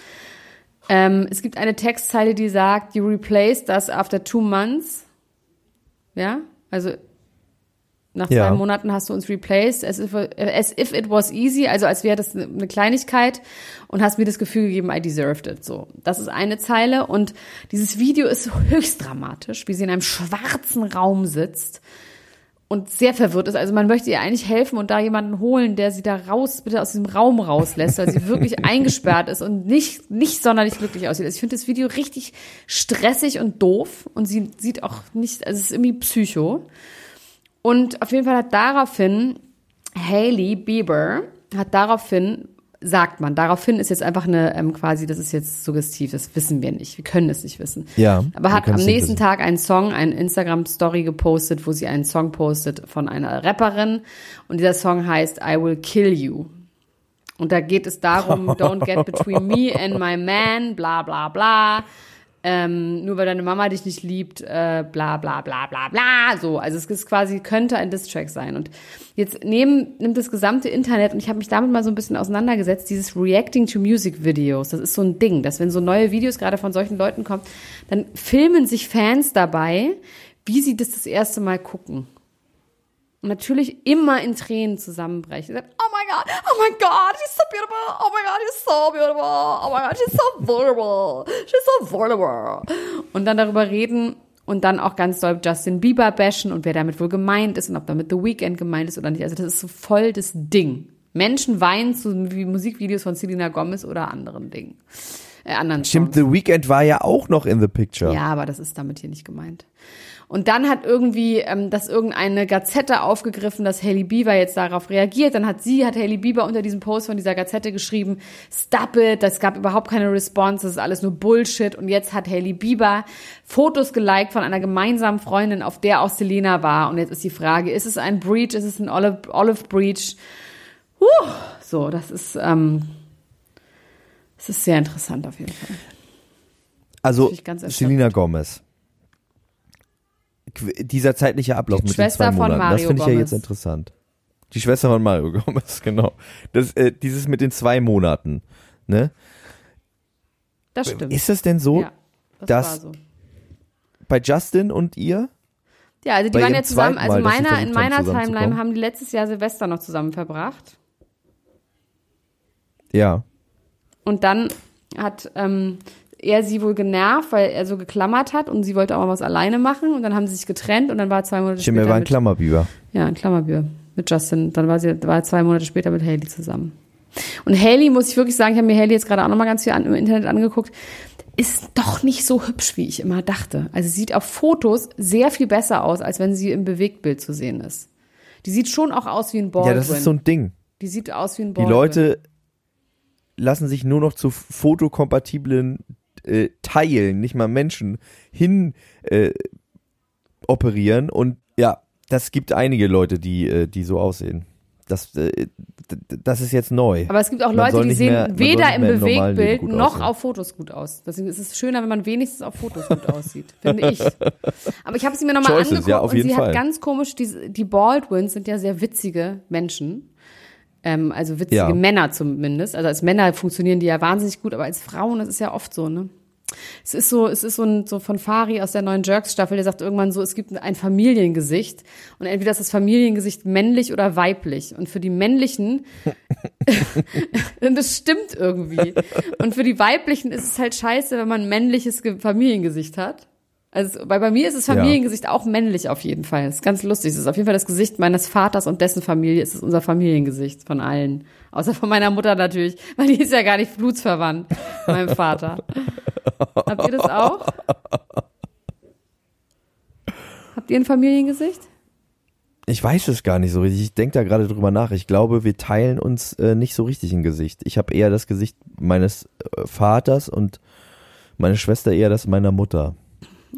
Ähm, 0.89 1.27
es 1.31 1.43
gibt 1.43 1.57
eine 1.57 1.75
Textzeile, 1.75 2.35
die 2.35 2.49
sagt, 2.49 2.95
you 2.95 3.07
replaced 3.07 3.69
us 3.69 3.91
after 3.91 4.23
two 4.23 4.41
months. 4.41 5.05
Ja, 6.15 6.41
also 6.71 6.91
nach 8.13 8.27
zwei 8.27 8.35
Ja. 8.35 8.55
Monaten 8.55 8.93
hast 8.93 9.09
du 9.09 9.15
uns 9.15 9.29
replaced, 9.29 9.85
as 9.85 10.01
if, 10.01 10.15
as 10.15 10.77
if 10.77 10.93
it 10.93 11.09
was 11.09 11.31
easy, 11.31 11.69
also 11.69 11.87
als 11.87 12.03
wäre 12.03 12.17
das 12.17 12.35
eine 12.35 12.67
Kleinigkeit 12.67 13.41
und 13.87 14.03
hast 14.03 14.19
mir 14.19 14.25
das 14.25 14.39
Gefühl 14.39 14.67
gegeben, 14.67 14.91
I 14.91 15.01
deserved 15.01 15.47
it. 15.47 15.65
So, 15.65 15.87
das 16.03 16.19
ist 16.19 16.29
eine 16.29 16.59
Zeile 16.59 17.07
und 17.07 17.35
dieses 17.71 17.99
Video 17.99 18.27
ist 18.27 18.51
höchst 18.69 19.05
dramatisch, 19.05 19.69
wie 19.69 19.75
sie 19.75 19.85
in 19.85 19.91
einem 19.91 20.03
schwarzen 20.03 20.83
Raum 20.83 21.27
sitzt 21.27 21.81
und 22.73 22.89
sehr 22.89 23.15
verwirrt 23.15 23.49
ist. 23.49 23.57
Also 23.57 23.75
man 23.75 23.89
möchte 23.89 24.11
ihr 24.11 24.21
eigentlich 24.21 24.49
helfen 24.49 24.79
und 24.79 24.93
da 24.93 25.01
jemanden 25.01 25.41
holen, 25.41 25.75
der 25.75 25.91
sie 25.91 26.03
da 26.03 26.15
raus, 26.15 26.63
bitte 26.63 26.81
aus 26.81 26.93
diesem 26.93 27.07
Raum 27.07 27.41
rauslässt, 27.41 27.99
weil 27.99 28.09
sie 28.13 28.27
wirklich 28.29 28.65
eingesperrt 28.65 29.29
ist 29.29 29.43
und 29.43 29.67
nicht, 29.67 30.09
nicht 30.09 30.41
sonderlich 30.41 30.79
glücklich 30.79 31.09
aussieht. 31.09 31.27
Also 31.27 31.35
ich 31.35 31.41
finde 31.41 31.57
das 31.57 31.67
Video 31.67 31.89
richtig 31.89 32.33
stressig 32.69 33.41
und 33.41 33.61
doof 33.61 34.09
und 34.15 34.27
sie 34.27 34.53
sieht 34.57 34.85
auch 34.85 35.03
nicht, 35.15 35.45
also 35.49 35.59
es 35.59 35.65
ist 35.65 35.73
irgendwie 35.73 35.95
psycho. 35.95 36.69
Und 37.61 38.01
auf 38.03 38.13
jeden 38.13 38.25
Fall 38.25 38.37
hat 38.37 38.55
daraufhin 38.55 39.41
Hailey 39.99 40.55
Bieber 40.55 41.25
hat 41.57 41.75
daraufhin 41.75 42.49
sagt 42.83 43.21
man. 43.21 43.35
Daraufhin 43.35 43.79
ist 43.79 43.91
jetzt 43.91 44.03
einfach 44.03 44.27
eine 44.27 44.55
ähm, 44.57 44.73
quasi, 44.73 45.07
das 45.07 45.19
ist 45.19 45.33
jetzt 45.33 45.65
suggestiv, 45.65 46.13
das 46.13 46.35
wissen 46.35 46.63
wir 46.63 46.73
nicht. 46.73 46.97
Wir 46.97 47.05
können 47.05 47.29
es 47.29 47.43
nicht 47.45 47.59
wissen. 47.59 47.87
Ja, 47.97 48.25
Aber 48.35 48.53
hat 48.53 48.69
am 48.69 48.77
nächsten. 48.77 49.17
Tag 49.17 49.41
einen 49.41 49.59
Song, 49.59 49.93
eine 49.93 50.15
Instagram-Story 50.15 51.03
gepostet, 51.03 51.67
wo 51.67 51.73
sie 51.73 51.87
einen 51.87 52.05
Song 52.05 52.33
postet 52.33 52.89
von 52.89 53.09
einer 53.09 53.45
Rapperin. 53.45 54.01
Und 54.49 54.59
dieser 54.59 54.73
Song 54.73 55.07
heißt 55.07 55.41
I 55.47 55.61
Will 55.61 55.77
Kill 55.77 56.13
You. 56.13 56.47
Und 57.37 57.53
da 57.53 57.61
geht 57.61 57.87
es 57.87 58.01
darum, 58.01 58.51
don't 58.51 58.85
get 58.85 59.05
between 59.05 59.47
me 59.47 59.73
and 59.75 59.99
my 59.99 60.17
man, 60.17 60.75
bla 60.75 61.03
bla 61.03 61.29
bla. 61.29 61.85
Ähm, 62.43 63.05
nur 63.05 63.19
weil 63.19 63.27
deine 63.27 63.43
Mama 63.43 63.69
dich 63.69 63.85
nicht 63.85 64.03
liebt, 64.03 64.41
äh, 64.41 64.83
bla 64.91 65.19
bla 65.19 65.43
bla 65.43 65.67
bla 65.67 65.89
bla. 65.91 66.39
So, 66.41 66.59
also 66.59 66.79
es 66.79 66.87
ist 66.87 67.07
quasi, 67.07 67.41
könnte 67.41 67.77
ein 67.77 67.91
Diss-Track 67.91 68.31
sein. 68.31 68.57
Und 68.57 68.71
jetzt 69.15 69.45
nehmen, 69.45 69.89
nimmt 69.99 70.17
das 70.17 70.31
gesamte 70.31 70.71
Internet, 70.71 71.13
und 71.13 71.19
ich 71.19 71.29
habe 71.29 71.39
mich 71.39 71.49
damit 71.49 71.71
mal 71.71 71.85
so 71.85 71.91
ein 71.91 71.95
bisschen 71.95 72.17
auseinandergesetzt, 72.17 72.89
dieses 72.89 73.15
Reacting 73.15 73.67
to 73.67 73.79
Music 73.79 74.25
Videos, 74.25 74.71
das 74.71 74.81
ist 74.81 74.95
so 74.95 75.03
ein 75.03 75.19
Ding, 75.19 75.43
dass 75.43 75.61
wenn 75.61 75.71
so 75.71 75.81
neue 75.81 76.13
Videos 76.13 76.39
gerade 76.39 76.57
von 76.57 76.73
solchen 76.73 76.97
Leuten 76.97 77.25
kommen, 77.25 77.43
dann 77.91 78.07
filmen 78.15 78.67
sich 78.67 78.89
Fans 78.89 79.35
dabei, 79.35 79.91
wie 80.47 80.63
sie 80.63 80.77
das 80.77 80.93
das 80.93 81.05
erste 81.05 81.43
Mal 81.43 81.59
gucken. 81.59 82.07
Und 83.23 83.29
natürlich 83.29 83.87
immer 83.87 84.23
in 84.23 84.35
Tränen 84.35 84.79
zusammenbrechen. 84.79 85.55
Sagt, 85.55 85.75
Oh 85.79 85.91
my 85.93 86.05
God, 86.11 86.33
oh 86.51 86.59
my 86.59 86.71
God, 86.79 87.17
she's 87.19 87.37
so 87.37 87.43
beautiful. 87.51 87.77
Oh 88.01 88.11
my 88.11 88.23
God, 88.23 88.41
she's 88.41 88.65
so 88.65 88.93
beautiful. 88.93 89.23
Oh 89.23 89.71
my 89.71 89.89
God, 89.89 89.99
she's 89.99 90.13
so 90.13 90.47
vulnerable. 90.47 91.25
She's 91.47 91.67
so 91.67 91.91
vulnerable. 91.91 92.63
Und 93.13 93.27
dann 93.27 93.37
darüber 93.37 93.69
reden 93.69 94.17
und 94.47 94.65
dann 94.65 94.81
auch 94.81 94.97
ganz 94.97 95.21
doll 95.21 95.39
Justin 95.45 95.81
Bieber 95.81 96.11
bashen 96.13 96.51
und 96.51 96.65
wer 96.65 96.73
damit 96.73 96.99
wohl 96.99 97.09
gemeint 97.09 97.59
ist 97.59 97.69
und 97.71 97.77
ob 97.77 97.87
damit 97.87 98.11
The 98.11 98.17
Weeknd 98.17 98.57
gemeint 98.57 98.89
ist 98.89 98.99
oder 98.99 99.11
nicht. 99.11 99.23
Also 99.23 99.37
das 99.37 99.47
ist 99.47 99.61
so 99.61 99.69
voll 99.69 100.13
das 100.13 100.33
Ding. 100.35 100.89
Menschen 101.13 101.61
weinen 101.61 101.95
zu 101.95 102.33
wie 102.33 102.45
Musikvideos 102.45 103.03
von 103.03 103.15
Selena 103.15 103.49
Gomez 103.49 103.85
oder 103.85 104.11
anderen 104.11 104.51
Dingen. 104.51 104.79
Äh, 105.45 105.55
anderen 105.55 105.85
Stimmt, 105.85 106.15
Songs. 106.15 106.27
The 106.27 106.33
Weeknd 106.33 106.69
war 106.69 106.83
ja 106.83 107.01
auch 107.01 107.29
noch 107.29 107.47
in 107.47 107.61
the 107.61 107.69
picture. 107.69 108.13
Ja, 108.13 108.23
aber 108.23 108.47
das 108.47 108.59
ist 108.59 108.79
damit 108.79 108.99
hier 109.01 109.11
nicht 109.11 109.25
gemeint. 109.25 109.67
Und 110.31 110.47
dann 110.47 110.69
hat 110.69 110.87
irgendwie 110.87 111.39
ähm, 111.39 111.71
das 111.71 111.89
irgendeine 111.89 112.47
Gazette 112.47 113.03
aufgegriffen, 113.03 113.65
dass 113.65 113.83
Hailey 113.83 114.05
Bieber 114.05 114.33
jetzt 114.33 114.57
darauf 114.57 114.89
reagiert. 114.89 115.35
Dann 115.35 115.45
hat 115.45 115.61
sie, 115.61 115.85
hat 115.85 115.97
Hailey 115.97 116.19
Bieber 116.19 116.45
unter 116.45 116.63
diesem 116.63 116.79
Post 116.79 117.07
von 117.07 117.17
dieser 117.17 117.35
Gazette 117.35 117.73
geschrieben, 117.73 118.19
stop 118.49 118.95
it, 118.95 119.25
das 119.25 119.41
gab 119.41 119.57
überhaupt 119.57 119.91
keine 119.91 120.13
Response, 120.13 120.63
das 120.63 120.71
ist 120.75 120.79
alles 120.79 121.03
nur 121.03 121.11
Bullshit. 121.11 121.75
Und 121.75 121.89
jetzt 121.89 122.13
hat 122.13 122.29
Hailey 122.29 122.53
Bieber 122.53 123.05
Fotos 123.43 123.93
geliked 123.93 124.33
von 124.33 124.45
einer 124.45 124.61
gemeinsamen 124.61 125.19
Freundin, 125.19 125.63
auf 125.63 125.81
der 125.81 126.01
auch 126.01 126.11
Selena 126.11 126.63
war. 126.63 126.91
Und 126.91 126.99
jetzt 126.99 127.11
ist 127.11 127.25
die 127.25 127.31
Frage, 127.31 127.73
ist 127.73 127.87
es 127.87 127.99
ein 127.99 128.21
Breach, 128.21 128.55
ist 128.55 128.63
es 128.63 128.79
ein 128.79 128.89
Olive, 128.89 129.23
Olive 129.33 129.65
Breach? 129.69 130.17
Huh, 131.01 131.29
so, 131.61 131.91
das 131.91 132.13
ist, 132.13 132.39
ähm, 132.41 132.83
das 134.37 134.51
ist 134.51 134.65
sehr 134.65 134.79
interessant 134.79 135.27
auf 135.27 135.41
jeden 135.41 135.53
Fall. 135.53 135.75
Also. 137.03 137.33
Selena 137.67 138.11
Gomez. 138.11 138.63
Dieser 140.79 141.15
zeitliche 141.15 141.57
Ablauf 141.57 141.81
Die 141.81 141.89
mit 141.89 141.95
Schwester 141.95 142.25
den 142.25 142.33
zwei 142.35 142.37
von 142.37 142.51
Monaten, 142.53 142.61
das 142.61 142.71
Mario 142.71 142.87
finde 142.89 143.03
ich 143.03 143.09
ja 143.09 143.15
jetzt 143.15 143.33
interessant. 143.33 143.93
Die 144.53 144.61
Schwester 144.61 144.89
von 144.89 145.03
Mario 145.03 145.33
Gomez, 145.45 145.81
genau. 145.83 146.13
Das, 146.53 146.73
äh, 146.73 146.93
dieses 146.93 147.29
mit 147.29 147.41
den 147.41 147.51
zwei 147.51 147.81
Monaten, 147.81 148.43
ne? 148.87 149.11
Das 150.75 150.91
stimmt. 150.91 151.13
Ist 151.13 151.29
das 151.29 151.43
denn 151.43 151.59
so 151.59 151.83
ja, 151.83 151.93
das, 152.41 152.49
dass- 152.49 152.83
so. 152.83 152.93
bei 154.09 154.19
Justin 154.19 154.71
und 154.73 154.97
ihr? 154.97 155.29
Ja, 156.05 156.15
also 156.15 156.31
die 156.31 156.41
waren 156.41 156.55
ja 156.55 156.63
zusammen, 156.63 156.97
also 156.97 157.19
Mal, 157.19 157.43
meiner, 157.43 157.61
in 157.61 157.73
meiner? 157.73 158.03
Timeline 158.03 158.57
haben 158.57 158.73
die 158.73 158.81
letztes 158.81 159.13
Jahr 159.13 159.27
Silvester 159.27 159.67
noch 159.67 159.81
zusammen 159.81 160.13
verbracht. 160.13 160.79
Ja. 162.93 163.23
Und 164.05 164.25
dann 164.25 164.49
hat 164.97 165.31
ähm, 165.35 165.79
er 166.23 166.43
sie 166.43 166.63
wohl 166.63 166.75
genervt, 166.75 167.33
weil 167.33 167.51
er 167.51 167.67
so 167.67 167.77
geklammert 167.77 168.33
hat 168.33 168.49
und 168.49 168.63
sie 168.63 168.75
wollte 168.75 168.97
auch 168.97 169.01
mal 169.01 169.09
was 169.09 169.23
alleine 169.23 169.59
machen 169.59 169.95
und 169.95 170.03
dann 170.03 170.15
haben 170.15 170.27
sie 170.27 170.35
sich 170.37 170.47
getrennt 170.47 170.91
und 170.91 170.99
dann 170.99 171.11
war 171.11 171.25
zwei 171.25 171.41
Monate 171.41 171.63
Stimmt, 171.63 171.77
später 171.77 171.87
er 171.87 171.91
war 171.91 171.97
ein 171.97 172.01
mit, 172.01 172.09
Klammerbiber. 172.09 172.67
ja, 172.93 173.07
ein 173.07 173.15
Klammerbür 173.15 173.65
mit 173.97 174.11
Justin. 174.11 174.53
Dann 174.53 174.69
war 174.69 174.79
sie 174.79 175.03
war 175.03 175.17
er 175.17 175.23
zwei 175.23 175.43
Monate 175.43 175.65
später 175.65 175.91
mit 175.91 176.03
Haley 176.03 176.27
zusammen. 176.29 176.73
Und 177.45 177.59
Haley 177.61 177.91
muss 177.91 178.09
ich 178.11 178.17
wirklich 178.17 178.37
sagen, 178.37 178.53
ich 178.53 178.59
habe 178.59 178.67
mir 178.67 178.77
Haley 178.79 178.93
jetzt 178.93 179.07
gerade 179.07 179.25
auch 179.25 179.29
noch 179.29 179.37
mal 179.37 179.45
ganz 179.45 179.65
viel 179.65 179.73
an, 179.73 179.85
im 179.85 179.95
Internet 179.95 180.27
angeguckt, 180.27 180.71
ist 181.37 181.71
doch 181.75 182.03
nicht 182.03 182.25
so 182.27 182.47
hübsch, 182.47 182.77
wie 182.77 182.87
ich 182.87 183.01
immer 183.01 183.23
dachte. 183.23 183.71
Also 183.73 183.89
sie 183.89 183.95
sieht 183.97 184.15
auf 184.15 184.25
Fotos 184.25 184.91
sehr 184.97 185.31
viel 185.31 185.47
besser 185.47 185.85
aus, 185.85 186.01
als 186.03 186.19
wenn 186.19 186.35
sie 186.35 186.51
im 186.53 186.65
Bewegtbild 186.65 187.21
zu 187.21 187.33
sehen 187.33 187.61
ist. 187.61 187.89
Die 188.47 188.51
sieht 188.51 188.69
schon 188.69 188.93
auch 188.93 189.07
aus 189.07 189.33
wie 189.33 189.39
ein 189.39 189.51
Baldwin. 189.51 189.73
Ja, 189.73 189.77
das 189.77 189.91
ist 189.91 190.05
so 190.05 190.11
ein 190.11 190.23
Ding. 190.25 190.53
die 190.83 190.87
sieht 190.87 191.13
aus 191.13 191.39
wie 191.39 191.43
ein 191.43 191.49
Die 191.49 191.63
Baldwin. 191.63 191.73
Leute 191.73 192.21
lassen 193.37 193.69
sich 193.69 193.85
nur 193.85 194.01
noch 194.01 194.13
zu 194.13 194.31
fotokompatiblen 194.31 195.79
äh, 196.31 196.51
Teilen, 196.63 197.21
nicht 197.21 197.35
mal 197.35 197.49
Menschen, 197.49 197.99
hin 198.31 198.75
äh, 199.03 199.31
operieren. 200.47 201.11
Und 201.11 201.37
ja, 201.59 201.83
das 202.09 202.31
gibt 202.31 202.53
einige 202.53 202.87
Leute, 202.87 203.19
die, 203.19 203.49
äh, 203.49 203.67
die 203.67 203.85
so 203.85 203.99
aussehen. 204.01 204.47
Das, 204.89 205.15
äh, 205.15 205.47
das 206.25 206.41
ist 206.41 206.51
jetzt 206.51 206.73
neu. 206.73 207.07
Aber 207.09 207.21
es 207.21 207.31
gibt 207.31 207.45
auch 207.45 207.53
Leute, 207.53 207.81
die 207.83 207.93
sehen 207.95 208.13
mehr- 208.13 208.29
weder 208.37 208.75
im 208.75 208.83
Bewegtbild 208.83 209.63
noch 209.63 209.93
aussehen. 209.95 210.03
auf 210.03 210.19
Fotos 210.19 210.57
gut 210.57 210.73
aus. 210.73 211.05
Deswegen 211.05 211.29
ist 211.29 211.39
es 211.39 211.57
schöner, 211.57 211.83
wenn 211.83 211.89
man 211.89 212.07
wenigstens 212.07 212.43
auf 212.43 212.57
Fotos 212.57 212.89
gut 212.89 213.07
aussieht, 213.13 213.47
finde 213.61 213.91
ich. 213.91 214.01
Aber 214.85 214.97
ich 214.97 215.05
habe 215.07 215.15
sie 215.15 215.25
mir 215.27 215.35
nochmal 215.35 215.59
angeguckt 215.63 215.87
ja, 215.87 216.01
auf 216.01 216.13
und 216.13 216.21
sie 216.23 216.31
Fall. 216.31 216.49
hat 216.49 216.55
ganz 216.55 216.81
komisch, 216.81 217.15
die, 217.15 217.51
die 217.53 217.65
Baldwins 217.65 218.33
sind 218.33 218.49
ja 218.49 218.59
sehr 218.59 218.81
witzige 218.81 219.41
Menschen. 219.49 220.11
Ähm, 220.83 221.13
also 221.13 221.39
witzige 221.39 221.57
Ja. 221.57 221.69
Männer 221.75 222.11
zumindest. 222.11 222.75
Also 222.75 222.89
als 222.89 223.03
Männer 223.03 223.33
funktionieren 223.33 223.79
die 223.79 223.87
ja 223.87 224.01
wahnsinnig 224.01 224.43
gut, 224.43 224.55
aber 224.55 224.65
als 224.65 224.81
Frauen, 224.81 225.19
das 225.21 225.29
ist 225.29 225.39
ja 225.39 225.53
oft 225.55 225.73
so, 225.73 225.89
ne? 225.89 226.09
Es 226.85 226.95
ist 226.95 227.09
so, 227.09 227.27
es 227.27 227.45
ist 227.45 227.57
so 227.57 227.63
ein, 227.65 227.87
so 227.87 227.99
von 228.01 228.19
Fari 228.19 228.61
aus 228.61 228.73
der 228.73 228.83
neuen 228.83 229.03
Jerks-Staffel, 229.03 229.57
der 229.57 229.65
sagt 229.65 229.81
irgendwann 229.81 230.13
so, 230.13 230.21
es 230.23 230.35
gibt 230.35 230.57
ein 230.57 230.75
Familiengesicht 230.75 231.83
und 232.19 232.27
entweder 232.27 232.51
ist 232.51 232.61
das 232.61 232.71
Familiengesicht 232.71 233.45
männlich 233.45 233.93
oder 233.93 234.17
weiblich. 234.17 234.75
Und 234.77 234.89
für 234.89 235.01
die 235.01 235.11
männlichen, 235.11 235.85
das 237.61 237.97
stimmt 237.97 238.35
irgendwie. 238.37 238.95
Und 239.39 239.55
für 239.55 239.65
die 239.65 239.79
weiblichen 239.79 240.33
ist 240.33 240.45
es 240.45 240.59
halt 240.59 240.75
scheiße, 240.75 241.17
wenn 241.19 241.29
man 241.29 241.43
ein 241.43 241.49
männliches 241.49 242.03
Ge- 242.03 242.19
Familiengesicht 242.19 242.97
hat. 242.99 243.29
Also, 243.73 244.01
weil 244.05 244.19
bei 244.19 244.33
mir 244.33 244.49
ist 244.49 244.57
das 244.57 244.67
Ja. 244.67 244.75
Familiengesicht 244.75 245.29
auch 245.29 245.45
männlich 245.45 245.89
auf 245.89 246.01
jeden 246.01 246.25
Fall. 246.25 246.47
Das 246.47 246.57
ist 246.57 246.63
ganz 246.63 246.83
lustig. 246.83 247.13
Es 247.13 247.19
ist 247.19 247.27
auf 247.29 247.37
jeden 247.37 247.47
Fall 247.47 247.55
das 247.55 247.67
Gesicht 247.67 248.01
meines 248.01 248.27
Vaters 248.27 248.67
und 248.67 248.81
dessen 248.81 249.01
Familie. 249.01 249.43
Es 249.43 249.55
ist 249.55 249.63
unser 249.63 249.81
Familiengesicht 249.81 250.67
von 250.67 250.81
allen. 250.81 251.25
Außer 251.53 251.73
von 251.75 251.89
meiner 251.89 252.11
Mutter 252.11 252.35
natürlich, 252.35 252.77
weil 252.97 253.07
die 253.07 253.21
ist 253.21 253.33
ja 253.33 253.43
gar 253.43 253.57
nicht 253.59 253.77
blutsverwandt, 253.77 254.47
meinem 254.87 255.09
Vater. 255.11 255.63
Habt 256.57 256.85
ihr 256.87 256.97
das 256.99 257.09
auch? 257.09 257.47
Habt 260.57 260.71
ihr 260.71 260.77
ein 260.77 260.85
Familiengesicht? 260.85 261.61
Ich 262.67 262.83
weiß 262.83 263.09
es 263.09 263.23
gar 263.23 263.39
nicht 263.39 263.53
so 263.53 263.63
richtig. 263.63 263.83
Ich 263.83 263.95
denke 263.95 264.13
da 264.15 264.23
gerade 264.23 264.47
drüber 264.47 264.71
nach. 264.71 264.91
Ich 264.93 265.07
glaube, 265.07 265.43
wir 265.45 265.57
teilen 265.57 265.99
uns 265.99 266.35
äh, 266.35 266.55
nicht 266.55 266.75
so 266.75 266.85
richtig 266.85 267.13
ein 267.13 267.23
Gesicht. 267.23 267.61
Ich 267.65 267.79
habe 267.79 267.95
eher 267.95 268.11
das 268.11 268.27
Gesicht 268.27 268.57
meines 268.79 269.29
äh, 269.57 269.67
Vaters 269.67 270.29
und 270.29 270.61
meine 271.37 271.57
Schwester 271.57 271.93
eher 271.93 272.11
das 272.11 272.27
meiner 272.27 272.53
Mutter. 272.53 272.95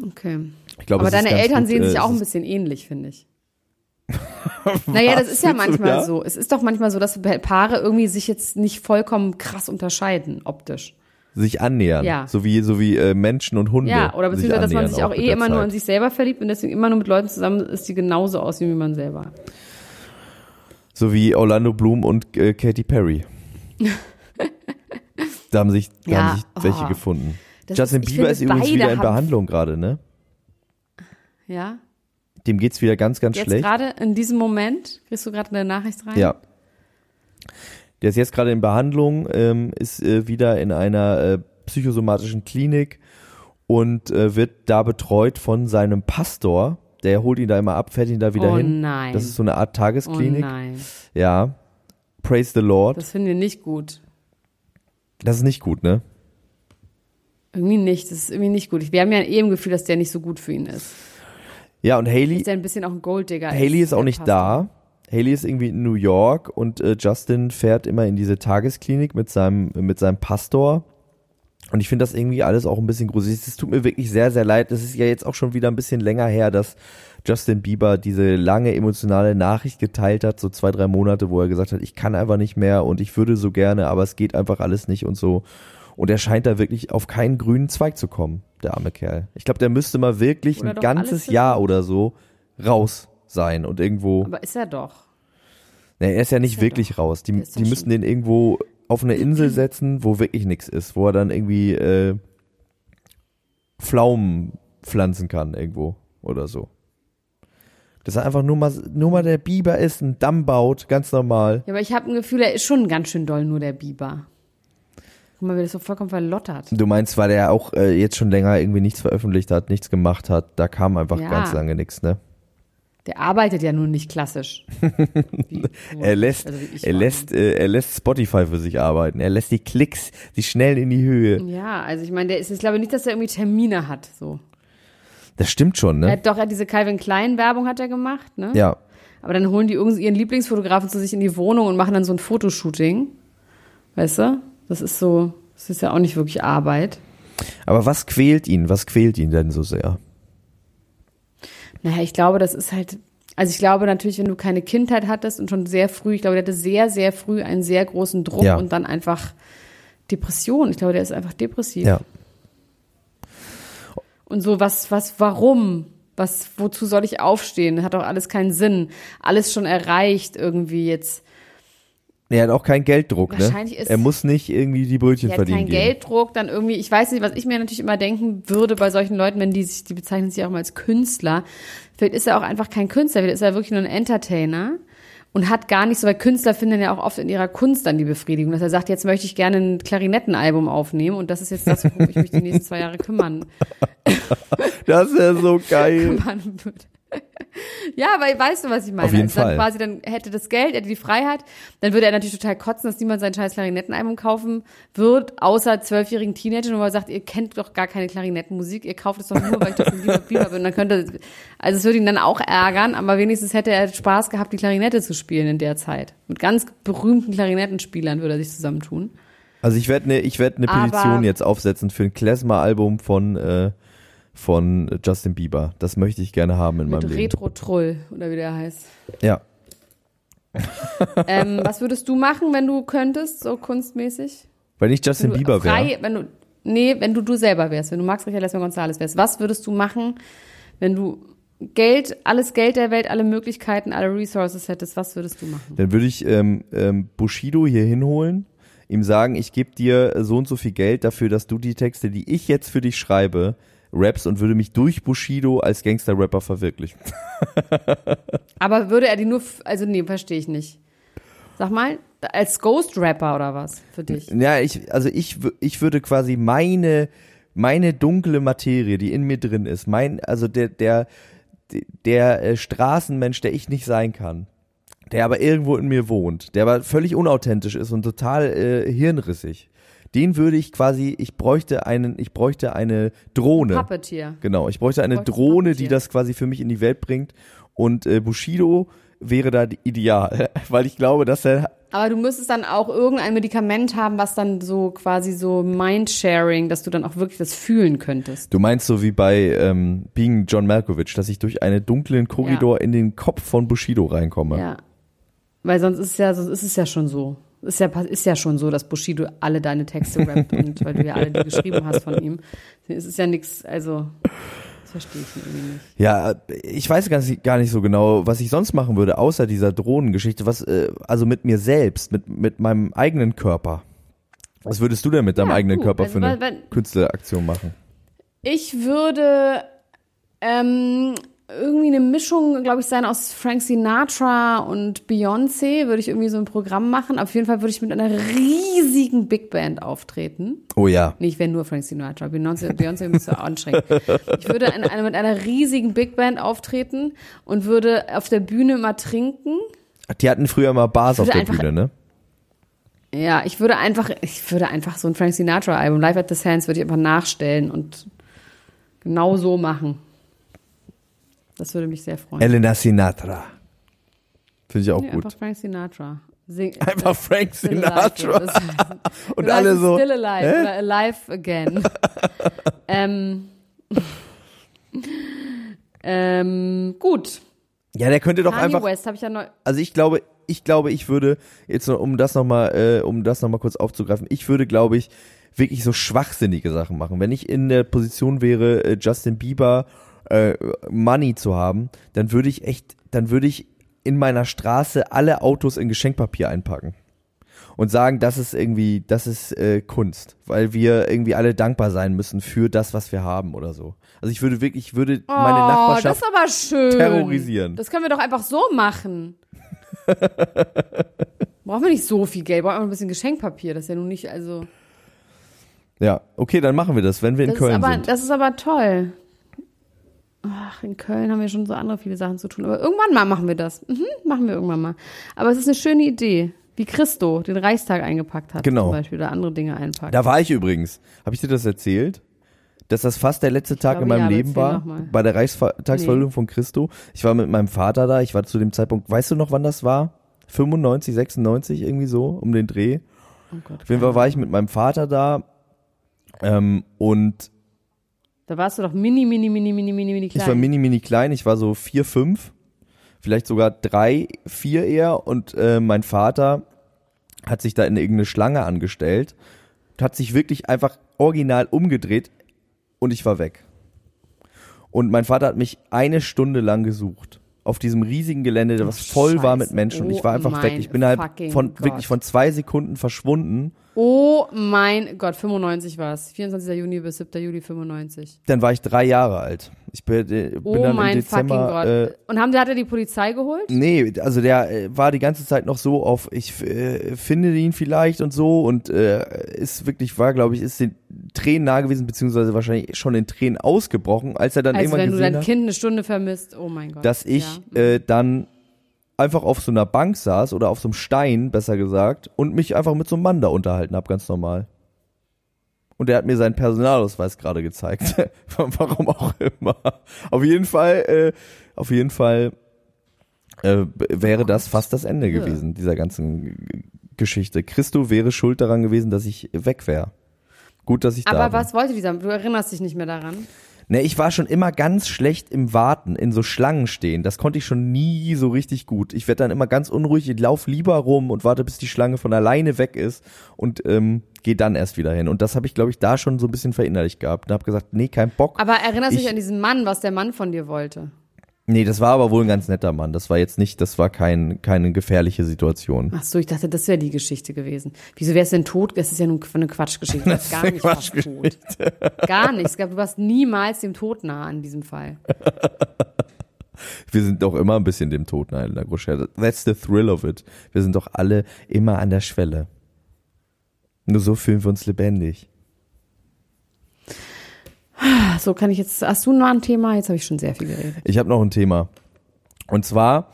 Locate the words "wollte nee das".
540.67-542.01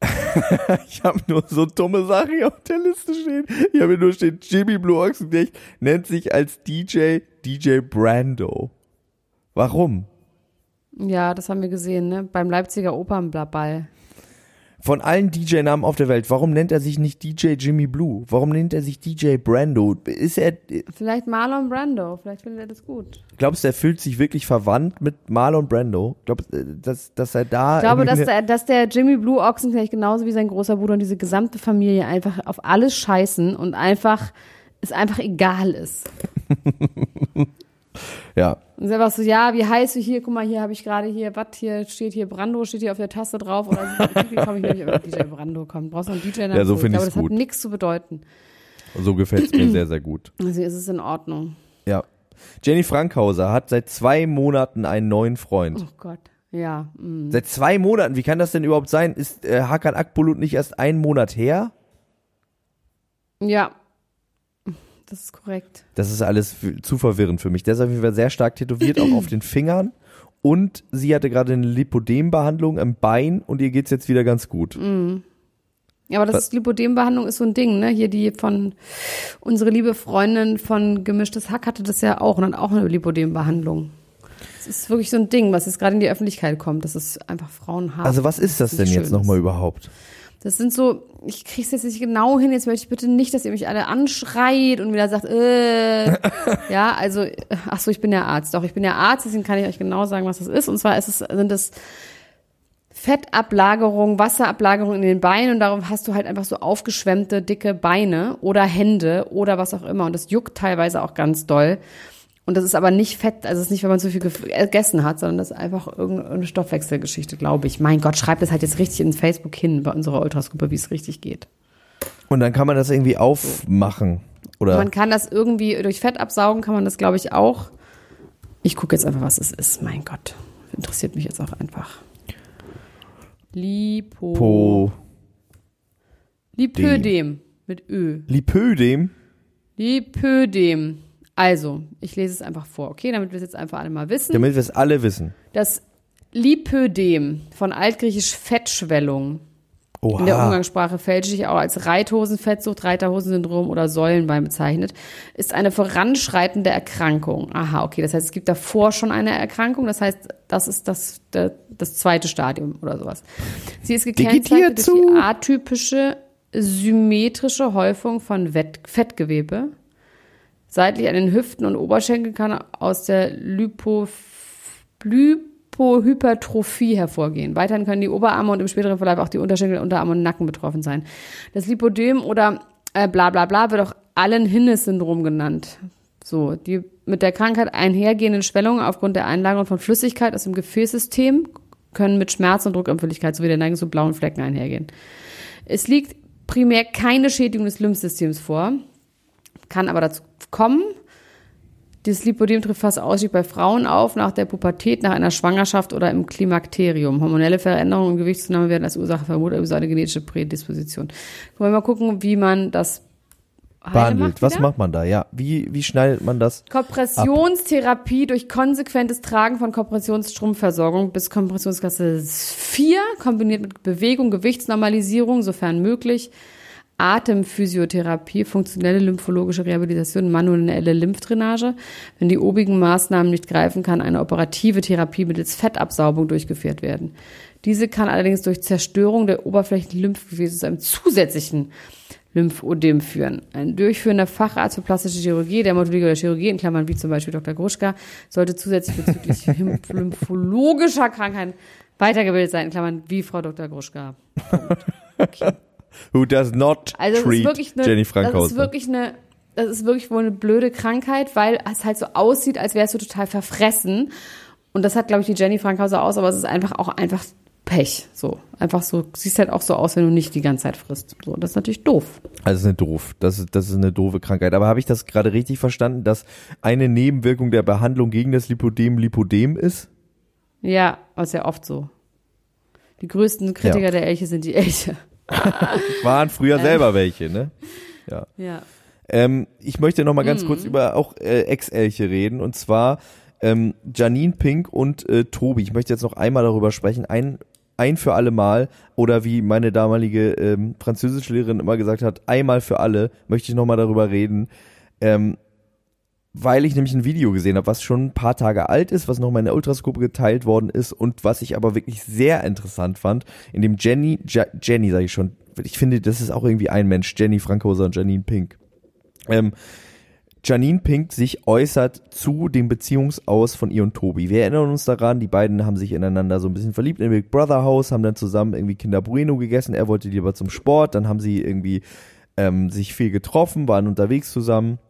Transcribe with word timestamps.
ich 0.88 1.02
habe 1.02 1.20
nur 1.26 1.44
so 1.46 1.66
dumme 1.66 2.04
Sachen 2.04 2.42
auf 2.44 2.60
der 2.68 2.78
Liste 2.78 3.14
stehen. 3.14 3.46
Ich 3.72 3.80
habe 3.80 3.92
hier 3.92 3.98
nur 3.98 4.12
stehen, 4.12 4.38
Jimmy 4.42 4.78
Blue 4.78 4.98
Ochsenknecht 4.98 5.56
nennt 5.80 6.06
sich 6.06 6.34
als 6.34 6.62
DJ 6.62 7.20
DJ 7.44 7.80
Brando. 7.80 8.70
Warum? 9.54 10.06
Ja, 10.96 11.34
das 11.34 11.48
haben 11.48 11.62
wir 11.62 11.68
gesehen, 11.68 12.08
ne? 12.08 12.22
Beim 12.24 12.50
Leipziger 12.50 12.94
Opernball. 12.94 13.88
Von 14.84 15.00
allen 15.00 15.30
DJ-Namen 15.30 15.82
auf 15.82 15.96
der 15.96 16.08
Welt, 16.08 16.28
warum 16.28 16.50
nennt 16.50 16.70
er 16.70 16.78
sich 16.78 16.98
nicht 16.98 17.22
DJ 17.22 17.54
Jimmy 17.58 17.86
Blue? 17.86 18.24
Warum 18.28 18.50
nennt 18.50 18.74
er 18.74 18.82
sich 18.82 19.00
DJ 19.00 19.38
Brando? 19.38 19.96
Ist 20.04 20.36
er, 20.36 20.58
Vielleicht 20.94 21.26
Marlon 21.26 21.70
Brando, 21.70 22.18
vielleicht 22.18 22.42
findet 22.42 22.60
er 22.60 22.66
das 22.66 22.84
gut. 22.84 23.24
glaubst 23.38 23.64
du, 23.64 23.68
er 23.68 23.72
fühlt 23.72 23.98
sich 23.98 24.18
wirklich 24.18 24.46
verwandt 24.46 25.00
mit 25.00 25.30
Marlon 25.30 25.68
Brando? 25.68 26.16
Glaubst 26.26 26.52
du, 26.52 26.62
dass, 26.76 27.14
dass 27.14 27.34
er 27.34 27.46
da. 27.46 27.78
Ich 27.78 27.82
glaube, 27.82 28.04
dass 28.04 28.26
der, 28.26 28.42
dass 28.42 28.66
der 28.66 28.86
Jimmy 28.86 29.16
Blue 29.16 29.40
Ochsenknecht 29.40 29.90
genauso 29.90 30.26
wie 30.26 30.32
sein 30.32 30.48
großer 30.48 30.76
Bruder 30.76 30.92
und 30.92 31.00
diese 31.00 31.16
gesamte 31.16 31.58
Familie 31.58 32.04
einfach 32.04 32.40
auf 32.44 32.62
alles 32.62 32.94
scheißen 32.94 33.56
und 33.56 33.72
einfach 33.72 34.32
es 34.82 34.92
einfach 34.92 35.18
egal 35.18 35.70
ist. 35.70 36.10
ja, 38.36 38.58
Und 38.84 38.90
es 38.90 39.00
einfach 39.00 39.16
so, 39.16 39.22
ja, 39.22 39.54
wie 39.54 39.64
heißt 39.64 39.96
du 39.96 40.00
hier? 40.00 40.20
Guck 40.20 40.34
mal, 40.34 40.46
hier 40.46 40.60
habe 40.60 40.74
ich 40.74 40.84
gerade 40.84 41.08
hier, 41.08 41.34
was 41.34 41.46
hier 41.54 41.86
steht 41.86 42.12
hier, 42.12 42.28
Brando 42.28 42.66
steht 42.66 42.82
hier 42.82 42.92
auf 42.92 42.98
der 42.98 43.08
Taste 43.08 43.38
drauf 43.38 43.66
oder 43.66 43.88
so. 43.96 44.06
komme 44.44 44.58
ich 44.58 44.62
nämlich, 44.62 44.82
aber 44.82 44.98
DJ 44.98 45.22
Brando 45.22 45.64
kommt. 45.64 45.90
Brauchst 45.90 46.10
du 46.10 46.12
einen 46.12 46.20
DJ? 46.20 46.42
Ja, 46.42 46.66
so 46.66 46.74
Ich 46.74 46.80
find 46.82 46.92
glaube, 46.92 47.06
ich's 47.06 47.14
das 47.14 47.22
gut. 47.22 47.30
hat 47.32 47.38
nichts 47.38 47.62
zu 47.62 47.70
bedeuten. 47.70 48.20
so 49.02 49.14
gefällt 49.14 49.44
es 49.44 49.52
mir 49.52 49.70
sehr, 49.70 49.86
sehr 49.86 50.00
gut. 50.00 50.34
Also 50.42 50.60
ist 50.60 50.74
es 50.74 50.86
in 50.86 51.00
Ordnung. 51.00 51.56
Ja. 51.86 52.04
Jenny 52.62 52.82
Frankhauser 52.82 53.52
hat 53.52 53.70
seit 53.70 53.88
zwei 53.88 54.26
Monaten 54.26 54.84
einen 54.84 55.08
neuen 55.08 55.38
Freund. 55.38 55.80
Oh 55.80 55.92
Gott. 55.96 56.20
Ja. 56.50 56.88
mm. 56.98 57.30
Seit 57.30 57.46
zwei 57.46 57.78
Monaten, 57.78 58.16
wie 58.16 58.22
kann 58.22 58.38
das 58.38 58.52
denn 58.52 58.64
überhaupt 58.64 58.90
sein? 58.90 59.14
Ist 59.14 59.46
äh, 59.46 59.62
Hakan 59.62 59.94
Akbulut 59.94 60.36
nicht 60.36 60.52
erst 60.52 60.78
einen 60.78 60.98
Monat 60.98 61.38
her? 61.38 61.72
Ja. 63.40 63.70
Das 65.14 65.22
ist 65.26 65.32
korrekt. 65.32 65.84
Das 65.94 66.10
ist 66.10 66.22
alles 66.22 66.56
zu 66.82 66.98
verwirrend 66.98 67.40
für 67.40 67.48
mich. 67.48 67.62
Der 67.62 67.74
ist 67.74 67.80
auf 67.80 67.88
jeden 67.88 68.02
Fall 68.02 68.14
sehr 68.14 68.30
stark 68.30 68.56
tätowiert, 68.56 68.98
auch 68.98 69.12
auf 69.12 69.26
den 69.28 69.42
Fingern. 69.42 69.92
Und 70.42 70.82
sie 70.90 71.14
hatte 71.14 71.30
gerade 71.30 71.52
eine 71.52 71.68
Lipodembehandlung 71.68 72.80
am 72.80 72.96
Bein 72.96 73.40
und 73.40 73.62
ihr 73.62 73.70
geht's 73.70 73.92
jetzt 73.92 74.08
wieder 74.08 74.24
ganz 74.24 74.48
gut. 74.48 74.74
Ja, 76.08 76.18
aber 76.18 76.26
das 76.26 76.34
Was- 76.34 76.44
ist 76.46 76.52
Lipodembehandlung 76.52 77.28
ist 77.28 77.36
so 77.36 77.44
ein 77.44 77.54
Ding, 77.54 77.78
ne? 77.78 77.90
Hier 77.90 78.08
die 78.08 78.32
von 78.32 78.74
unsere 79.38 79.70
liebe 79.70 79.94
Freundin 79.94 80.58
von 80.58 81.04
Gemischtes 81.04 81.48
Hack 81.48 81.68
hatte 81.68 81.84
das 81.84 82.00
ja 82.00 82.20
auch 82.20 82.38
und 82.38 82.44
hat 82.46 82.54
auch 82.56 82.72
eine 82.72 82.88
Lipodembehandlung. 82.88 83.90
Das 84.58 84.66
ist 84.66 84.90
wirklich 84.90 85.10
so 85.10 85.16
ein 85.16 85.28
Ding, 85.28 85.52
was 85.52 85.66
jetzt 85.66 85.78
gerade 85.78 85.94
in 85.94 86.00
die 86.00 86.10
Öffentlichkeit 86.10 86.58
kommt, 86.58 86.84
dass 86.84 86.96
es 86.96 87.18
einfach 87.28 87.50
Frauen 87.50 87.96
haben. 87.96 88.04
Also 88.06 88.24
was 88.24 88.40
ist 88.40 88.60
das 88.60 88.72
denn 88.72 88.86
nicht 88.88 88.96
jetzt 88.96 89.12
nochmal 89.12 89.38
überhaupt? 89.38 89.90
Das 90.44 90.58
sind 90.58 90.74
so, 90.74 91.04
ich 91.26 91.46
krieg's 91.46 91.70
jetzt 91.70 91.84
nicht 91.84 91.98
genau 91.98 92.38
hin, 92.38 92.52
jetzt 92.52 92.66
möchte 92.66 92.84
ich 92.84 92.90
bitte 92.90 93.08
nicht, 93.08 93.32
dass 93.32 93.46
ihr 93.46 93.50
mich 93.50 93.66
alle 93.66 93.86
anschreit 93.86 94.78
und 94.78 94.92
wieder 94.92 95.08
sagt, 95.08 95.24
äh. 95.24 96.12
ja, 96.68 96.94
also, 96.98 97.24
ach 97.70 97.80
so, 97.80 97.90
ich 97.90 98.02
bin 98.02 98.12
ja 98.12 98.24
Arzt. 98.24 98.52
Doch, 98.52 98.62
ich 98.62 98.74
bin 98.74 98.84
ja 98.84 98.92
Arzt, 98.92 99.24
deswegen 99.24 99.42
kann 99.42 99.58
ich 99.58 99.66
euch 99.66 99.78
genau 99.78 100.04
sagen, 100.04 100.26
was 100.26 100.38
das 100.38 100.48
ist. 100.48 100.68
Und 100.68 100.76
zwar 100.76 100.98
ist 100.98 101.08
es, 101.08 101.18
sind 101.20 101.50
es 101.50 101.70
Fettablagerung, 102.90 104.18
Wasserablagerung 104.18 104.96
in 104.96 105.02
den 105.02 105.20
Beinen 105.20 105.52
und 105.54 105.60
darum 105.60 105.88
hast 105.88 106.06
du 106.08 106.14
halt 106.14 106.26
einfach 106.26 106.44
so 106.44 106.56
aufgeschwemmte, 106.56 107.40
dicke 107.40 107.72
Beine 107.72 108.36
oder 108.42 108.64
Hände 108.64 109.28
oder 109.30 109.56
was 109.56 109.72
auch 109.72 109.82
immer. 109.82 110.04
Und 110.04 110.12
das 110.12 110.30
juckt 110.30 110.58
teilweise 110.58 111.02
auch 111.02 111.14
ganz 111.14 111.46
doll. 111.46 111.78
Und 112.46 112.56
das 112.56 112.64
ist 112.64 112.74
aber 112.74 112.90
nicht 112.90 113.16
Fett, 113.16 113.46
also 113.46 113.60
es 113.60 113.66
ist 113.68 113.70
nicht, 113.70 113.82
wenn 113.82 113.90
man 113.90 113.98
zu 114.00 114.10
viel 114.10 114.20
gef- 114.20 114.42
gegessen 114.46 115.02
hat, 115.02 115.18
sondern 115.18 115.38
das 115.38 115.50
ist 115.50 115.56
einfach 115.56 115.96
irgendeine 115.96 116.46
Stoffwechselgeschichte, 116.46 117.36
glaube 117.38 117.66
ich. 117.66 117.80
Mein 117.80 118.00
Gott, 118.00 118.18
schreibt 118.18 118.42
es 118.42 118.50
halt 118.50 118.60
jetzt 118.62 118.78
richtig 118.78 119.00
in 119.00 119.12
Facebook 119.14 119.54
hin 119.54 119.82
bei 119.82 119.92
unserer 119.92 120.20
Ultrasgruppe, 120.20 120.70
wie 120.70 120.74
es 120.74 120.90
richtig 120.90 121.22
geht. 121.22 121.48
Und 122.28 122.40
dann 122.40 122.52
kann 122.52 122.66
man 122.66 122.76
das 122.76 122.90
irgendwie 122.90 123.16
aufmachen. 123.16 124.20
Oder 124.60 124.76
Man 124.76 124.90
kann 124.90 125.10
das 125.10 125.26
irgendwie 125.26 125.80
durch 125.82 126.00
Fett 126.00 126.20
absaugen, 126.20 126.60
kann 126.62 126.74
man 126.74 126.84
das, 126.84 126.98
glaube 126.98 127.16
ich, 127.16 127.32
auch. 127.32 127.70
Ich 128.62 128.76
gucke 128.76 128.94
jetzt 128.94 129.06
einfach, 129.06 129.22
was 129.22 129.38
es 129.38 129.50
ist. 129.50 129.80
Mein 129.82 130.04
Gott, 130.04 130.34
interessiert 130.76 131.14
mich 131.16 131.24
jetzt 131.24 131.40
auch 131.40 131.52
einfach. 131.54 131.98
Lipo. 133.52 134.32
Po 134.34 134.92
Lipödem 136.56 137.40
mit 137.66 137.88
Ö. 137.88 138.20
Lipödem. 138.26 139.10
Lipödem. 139.76 140.98
Also, 141.36 141.82
ich 142.00 142.14
lese 142.16 142.34
es 142.34 142.42
einfach 142.42 142.66
vor, 142.66 142.90
okay, 142.90 143.10
damit 143.10 143.32
wir 143.32 143.36
es 143.36 143.42
jetzt 143.42 143.56
einfach 143.56 143.80
alle 143.80 143.90
mal 143.90 144.08
wissen. 144.08 144.32
Damit 144.32 144.54
wir 144.54 144.60
es 144.60 144.70
alle 144.70 145.02
wissen. 145.02 145.34
Das 145.52 145.82
Lipödem 146.32 147.42
von 147.54 147.72
altgriechisch 147.72 148.36
Fettschwellung 148.36 149.40
in 150.02 150.26
der 150.26 150.36
Oha. 150.36 150.44
Umgangssprache 150.46 150.98
fälschlich 150.98 151.46
auch 151.46 151.56
als 151.56 151.86
Reithosenfettsucht, 151.86 152.84
Reiterhosensyndrom 152.84 153.70
oder 153.70 153.88
Säulenbein 153.88 154.44
bezeichnet, 154.44 154.92
ist 155.34 155.54
eine 155.54 155.70
voranschreitende 155.70 156.70
Erkrankung. 156.70 157.50
Aha, 157.54 157.84
okay, 157.84 158.02
das 158.02 158.14
heißt, 158.14 158.26
es 158.26 158.32
gibt 158.32 158.48
davor 158.48 158.92
schon 158.92 159.10
eine 159.10 159.30
Erkrankung, 159.30 159.86
das 159.86 160.00
heißt, 160.00 160.28
das 160.48 160.68
ist 160.68 160.88
das, 160.88 161.22
der, 161.32 161.54
das 161.70 161.94
zweite 161.94 162.28
Stadium 162.28 162.78
oder 162.82 162.98
sowas. 162.98 163.22
Sie 163.82 163.94
ist 163.94 164.04
gekennzeichnet 164.04 164.86
durch 164.86 165.00
die 165.00 165.16
atypische 165.16 166.16
symmetrische 166.52 167.72
Häufung 167.72 168.20
von 168.20 168.52
Fettgewebe. 168.86 169.70
Seitlich 170.74 171.06
an 171.06 171.14
den 171.14 171.32
Hüften 171.32 171.66
und 171.66 171.76
Oberschenkeln 171.76 172.34
kann 172.34 172.58
aus 172.80 173.04
der 173.04 173.30
Lipo 173.30 174.08
Lipohypertrophie 175.04 176.96
hervorgehen. 176.96 177.54
Weiterhin 177.54 177.84
können 177.84 178.00
die 178.00 178.08
Oberarme 178.08 178.50
und 178.50 178.58
im 178.58 178.66
späteren 178.66 178.98
Verlauf 178.98 179.20
auch 179.20 179.28
die 179.28 179.38
Unterschenkel, 179.38 179.78
Unterarme 179.78 180.10
und 180.10 180.24
Nacken 180.24 180.46
betroffen 180.46 180.82
sein. 180.82 181.04
Das 181.52 181.68
Lipodem 181.68 182.24
oder 182.24 182.66
äh, 182.92 183.06
bla 183.06 183.30
bla 183.30 183.46
bla 183.46 183.70
wird 183.70 183.82
auch 183.82 183.92
Allen-Hinnes-Syndrom 184.16 185.22
genannt. 185.22 185.78
So, 186.24 186.56
die 186.56 186.82
mit 187.06 187.22
der 187.22 187.30
Krankheit 187.30 187.72
einhergehenden 187.72 188.42
Schwellungen 188.42 188.80
aufgrund 188.80 189.14
der 189.14 189.28
Einlagerung 189.28 189.66
von 189.66 189.78
Flüssigkeit 189.78 190.34
aus 190.34 190.42
dem 190.42 190.54
Gefäßsystem 190.54 191.50
können 191.92 192.18
mit 192.18 192.32
Schmerz 192.32 192.66
und 192.66 192.74
Druckempfindlichkeit 192.74 193.36
sowie 193.36 193.46
der 193.46 193.58
Neigung 193.58 193.76
zu 193.76 193.88
blauen 193.88 194.14
Flecken 194.14 194.40
einhergehen. 194.40 194.88
Es 195.66 195.86
liegt 195.86 196.16
primär 196.48 196.84
keine 196.84 197.30
Schädigung 197.30 197.64
des 197.64 197.78
Lymphsystems 197.78 198.40
vor, 198.40 198.72
kann 199.68 199.88
aber 199.88 200.00
dazu 200.00 200.22
kommen. 200.50 200.82
Dieses 202.06 202.24
Lipodem 202.26 202.60
trifft 202.60 202.82
fast 202.82 202.98
ausschließlich 202.98 203.32
bei 203.32 203.44
Frauen 203.44 203.86
auf, 203.86 204.14
nach 204.14 204.32
der 204.32 204.44
Pubertät, 204.44 205.02
nach 205.02 205.12
einer 205.12 205.30
Schwangerschaft 205.30 205.94
oder 205.94 206.10
im 206.10 206.26
Klimakterium. 206.26 207.22
Hormonelle 207.22 207.58
Veränderungen 207.58 208.12
und 208.12 208.16
Gewichtszunahme 208.18 208.68
werden 208.68 208.84
als 208.84 208.98
Ursache 208.98 209.24
vermutet, 209.24 209.64
über 209.64 209.76
eine 209.76 209.88
genetische 209.88 210.20
Prädisposition. 210.20 211.08
Wollen 211.56 211.72
wir 211.72 211.78
mal 211.78 211.82
gucken, 211.82 212.22
wie 212.22 212.36
man 212.36 212.70
das 212.70 213.02
Behandelt. 213.92 214.40
Was 214.40 214.58
macht 214.58 214.78
man 214.78 214.92
da? 214.92 215.04
Ja. 215.04 215.26
Wie, 215.30 215.68
wie 215.70 215.82
schneidet 215.82 216.22
man 216.22 216.40
das? 216.40 216.64
Kompressionstherapie 216.70 218.26
durch 218.26 218.48
konsequentes 218.48 219.20
Tragen 219.20 219.58
von 219.58 219.72
Kompressionsstromversorgung 219.72 221.12
bis 221.12 221.28
Kompressionsklasse 221.28 222.22
4, 222.22 222.98
kombiniert 223.18 223.62
mit 223.62 223.82
Bewegung, 223.82 224.30
Gewichtsnormalisierung, 224.30 225.42
sofern 225.42 225.82
möglich. 225.82 226.30
Atemphysiotherapie, 226.98 228.44
funktionelle 228.44 228.98
lymphologische 228.98 229.66
Rehabilitation, 229.66 230.30
manuelle 230.30 230.92
Lymphdrainage. 230.92 231.74
Wenn 232.18 232.28
die 232.28 232.38
obigen 232.38 232.78
Maßnahmen 232.78 233.30
nicht 233.30 233.48
greifen, 233.48 233.82
kann 233.82 234.00
eine 234.00 234.20
operative 234.20 234.80
Therapie 234.80 235.24
mittels 235.24 235.54
Fettabsaubung 235.54 236.28
durchgeführt 236.28 236.82
werden. 236.82 237.14
Diese 237.64 237.88
kann 237.88 238.08
allerdings 238.08 238.42
durch 238.42 238.62
Zerstörung 238.62 239.26
der 239.26 239.46
oberflächlichen 239.46 240.00
Lymphgefäße 240.00 240.58
zu 240.58 240.66
einem 240.66 240.78
zusätzlichen 240.78 241.72
Lymphödem 242.34 243.00
führen. 243.00 243.42
Ein 243.52 243.76
durchführender 243.76 244.26
Facharzt 244.26 244.74
für 244.74 244.82
plastische 244.82 245.20
Chirurgie, 245.20 245.62
Dermatologie 245.62 246.04
oder 246.04 246.16
Chirurgie, 246.16 246.48
in 246.48 246.58
Klammern 246.58 246.88
wie 246.88 246.96
zum 246.96 247.10
Beispiel 247.10 247.32
Dr. 247.32 247.54
Gruschka, 247.54 247.94
sollte 248.28 248.54
zusätzlich 248.54 248.96
bezüglich 248.96 249.46
lymphologischer 249.88 251.10
Krankheiten 251.10 251.54
weitergebildet 251.98 252.50
sein, 252.50 252.66
in 252.66 252.70
Klammern 252.70 253.02
wie 253.08 253.22
Frau 253.22 253.40
Dr. 253.40 253.68
Gruschka. 253.68 254.14
Who 256.12 256.24
does 256.24 256.52
not 256.52 256.92
Also 256.98 257.16
das 257.16 257.24
ist 257.24 257.24
treat 257.30 257.44
wirklich 257.44 257.72
eine, 257.76 257.86
Jenny 257.86 258.02
das 258.02 258.08
ist 258.08 258.12
Frankhauser? 258.12 258.56
wirklich 258.56 258.88
eine, 258.88 259.14
das 259.54 259.66
ist 259.66 259.84
wirklich 259.84 260.10
wohl 260.10 260.20
eine 260.20 260.30
blöde 260.30 260.70
Krankheit, 260.70 261.34
weil 261.36 261.58
es 261.70 261.84
halt 261.84 261.96
so 261.98 262.06
aussieht, 262.14 262.58
als 262.58 262.74
wärst 262.74 262.94
du 262.94 262.98
total 262.98 263.26
verfressen. 263.26 264.12
Und 264.72 264.82
das 264.82 264.96
hat, 264.96 265.08
glaube 265.08 265.20
ich, 265.20 265.26
die 265.26 265.34
Jenny 265.34 265.58
Frankhauser 265.58 266.02
aus, 266.02 266.18
aber 266.18 266.28
es 266.28 266.36
ist 266.36 266.44
einfach 266.44 266.72
auch 266.72 266.88
einfach 266.88 267.24
Pech. 267.64 268.08
So. 268.12 268.40
Einfach 268.58 268.82
so, 268.82 269.06
siehst 269.16 269.38
halt 269.38 269.50
auch 269.50 269.62
so 269.62 269.74
aus, 269.74 269.96
wenn 269.96 270.04
du 270.04 270.10
nicht 270.12 270.34
die 270.34 270.40
ganze 270.42 270.64
Zeit 270.64 270.76
frisst. 270.76 271.16
So, 271.24 271.34
das 271.36 271.50
ist 271.50 271.56
natürlich 271.56 271.82
doof. 271.84 272.20
Also 272.44 272.58
ist 272.58 272.64
eine 272.66 272.74
doof. 272.74 273.14
Das 273.20 273.38
ist, 273.38 273.54
das 273.54 273.70
ist 273.70 273.76
eine 273.76 273.90
doofe 273.92 274.20
Krankheit. 274.20 274.52
Aber 274.52 274.66
habe 274.66 274.78
ich 274.80 274.84
das 274.86 275.06
gerade 275.06 275.32
richtig 275.32 275.58
verstanden, 275.58 276.04
dass 276.04 276.24
eine 276.60 276.88
Nebenwirkung 276.88 277.50
der 277.50 277.62
Behandlung 277.62 278.10
gegen 278.10 278.32
das 278.32 278.48
Lipodem 278.48 278.98
Lipodem 278.98 279.56
ist? 279.56 279.88
Ja, 280.60 280.98
ist 281.16 281.32
ja 281.34 281.44
oft 281.46 281.64
so. 281.64 281.88
Die 283.00 283.08
größten 283.08 283.54
Kritiker 283.54 283.84
Ja. 283.86 283.90
der 283.90 284.06
Elche 284.06 284.26
sind 284.26 284.44
die 284.44 284.54
Elche. 284.54 284.96
Waren 286.02 286.28
früher 286.30 286.58
selber 286.58 286.94
welche, 286.94 287.30
ne? 287.30 287.50
Ja. 288.06 288.26
Ähm, 289.08 289.46
ich 289.60 289.80
möchte 289.80 290.04
noch 290.04 290.14
mal 290.14 290.24
ganz 290.24 290.46
kurz 290.46 290.64
über 290.64 290.96
auch 290.96 291.16
äh, 291.18 291.42
Ex-Elche 291.42 292.08
reden 292.08 292.40
und 292.40 292.56
zwar 292.56 292.98
ähm, 293.40 293.74
Janine 293.94 294.32
Pink 294.32 294.72
und 294.72 295.08
äh, 295.08 295.24
Tobi. 295.24 295.62
Ich 295.62 295.72
möchte 295.72 295.92
jetzt 295.92 296.02
noch 296.02 296.14
einmal 296.14 296.44
darüber 296.44 296.72
sprechen. 296.72 297.04
Ein, 297.04 297.38
ein 297.76 297.96
für 297.96 298.14
alle 298.14 298.30
Mal 298.30 298.68
oder 298.96 299.24
wie 299.24 299.42
meine 299.42 299.72
damalige 299.72 300.32
ähm, 300.32 300.74
Französischlehrerin 300.80 301.60
immer 301.60 301.76
gesagt 301.76 302.02
hat, 302.02 302.22
einmal 302.26 302.60
für 302.60 302.80
alle 302.80 303.10
möchte 303.28 303.50
ich 303.50 303.56
noch 303.56 303.66
mal 303.66 303.76
darüber 303.76 304.10
reden. 304.10 304.48
Ähm, 305.00 305.36
weil 306.36 306.64
ich 306.64 306.74
nämlich 306.74 306.92
ein 306.92 307.04
Video 307.04 307.30
gesehen 307.30 307.56
habe, 307.56 307.68
was 307.68 307.80
schon 307.80 308.06
ein 308.06 308.12
paar 308.12 308.36
Tage 308.36 308.68
alt 308.68 308.90
ist, 308.90 309.06
was 309.06 309.20
nochmal 309.20 309.40
in 309.40 309.44
der 309.46 309.54
Ultrasgruppe 309.54 310.00
geteilt 310.00 310.44
worden 310.44 310.68
ist 310.68 310.92
und 310.92 311.22
was 311.22 311.42
ich 311.42 311.56
aber 311.56 311.76
wirklich 311.76 312.02
sehr 312.02 312.42
interessant 312.42 312.98
fand, 312.98 313.24
in 313.52 313.62
dem 313.62 313.76
Jenny, 313.78 314.18
Je 314.26 314.44
Jenny 314.60 314.90
sage 314.90 315.04
ich 315.04 315.12
schon, 315.12 315.36
ich 315.62 315.78
finde, 315.78 316.00
das 316.00 316.20
ist 316.20 316.30
auch 316.30 316.42
irgendwie 316.44 316.68
ein 316.68 316.88
Mensch, 316.88 317.14
Jenny 317.16 317.38
Frankhoser 317.38 317.84
und 317.84 317.94
Janine 317.94 318.24
Pink. 318.24 318.58
Ähm, 319.28 319.52
Janine 320.42 320.80
Pink 320.80 321.12
sich 321.12 321.46
äußert 321.46 322.02
zu 322.12 322.48
dem 322.48 322.68
Beziehungsaus 322.68 323.54
von 323.54 323.70
ihr 323.70 323.84
und 323.84 323.94
Tobi. 323.94 324.28
Wir 324.28 324.42
erinnern 324.42 324.70
uns 324.70 324.84
daran, 324.84 325.20
die 325.20 325.28
beiden 325.28 325.64
haben 325.64 325.76
sich 325.76 325.92
ineinander 325.92 326.40
so 326.40 326.48
ein 326.48 326.54
bisschen 326.54 326.74
verliebt 326.74 327.00
im 327.00 327.10
Big 327.10 327.30
Brother 327.30 327.62
Haus, 327.62 327.92
haben 327.92 328.02
dann 328.02 328.16
zusammen 328.16 328.54
irgendwie 328.54 328.74
Kinder 328.74 329.00
Bueno 329.00 329.36
gegessen, 329.36 329.72
er 329.72 329.86
wollte 329.86 330.08
lieber 330.08 330.34
zum 330.34 330.50
Sport, 330.50 330.96
dann 330.96 331.06
haben 331.06 331.20
sie 331.20 331.40
irgendwie 331.40 331.82
ähm, 332.36 332.70
sich 332.70 332.92
viel 332.92 333.12
getroffen, 333.12 333.68
waren 333.68 333.86
unterwegs 333.86 334.32
zusammen 334.32 334.80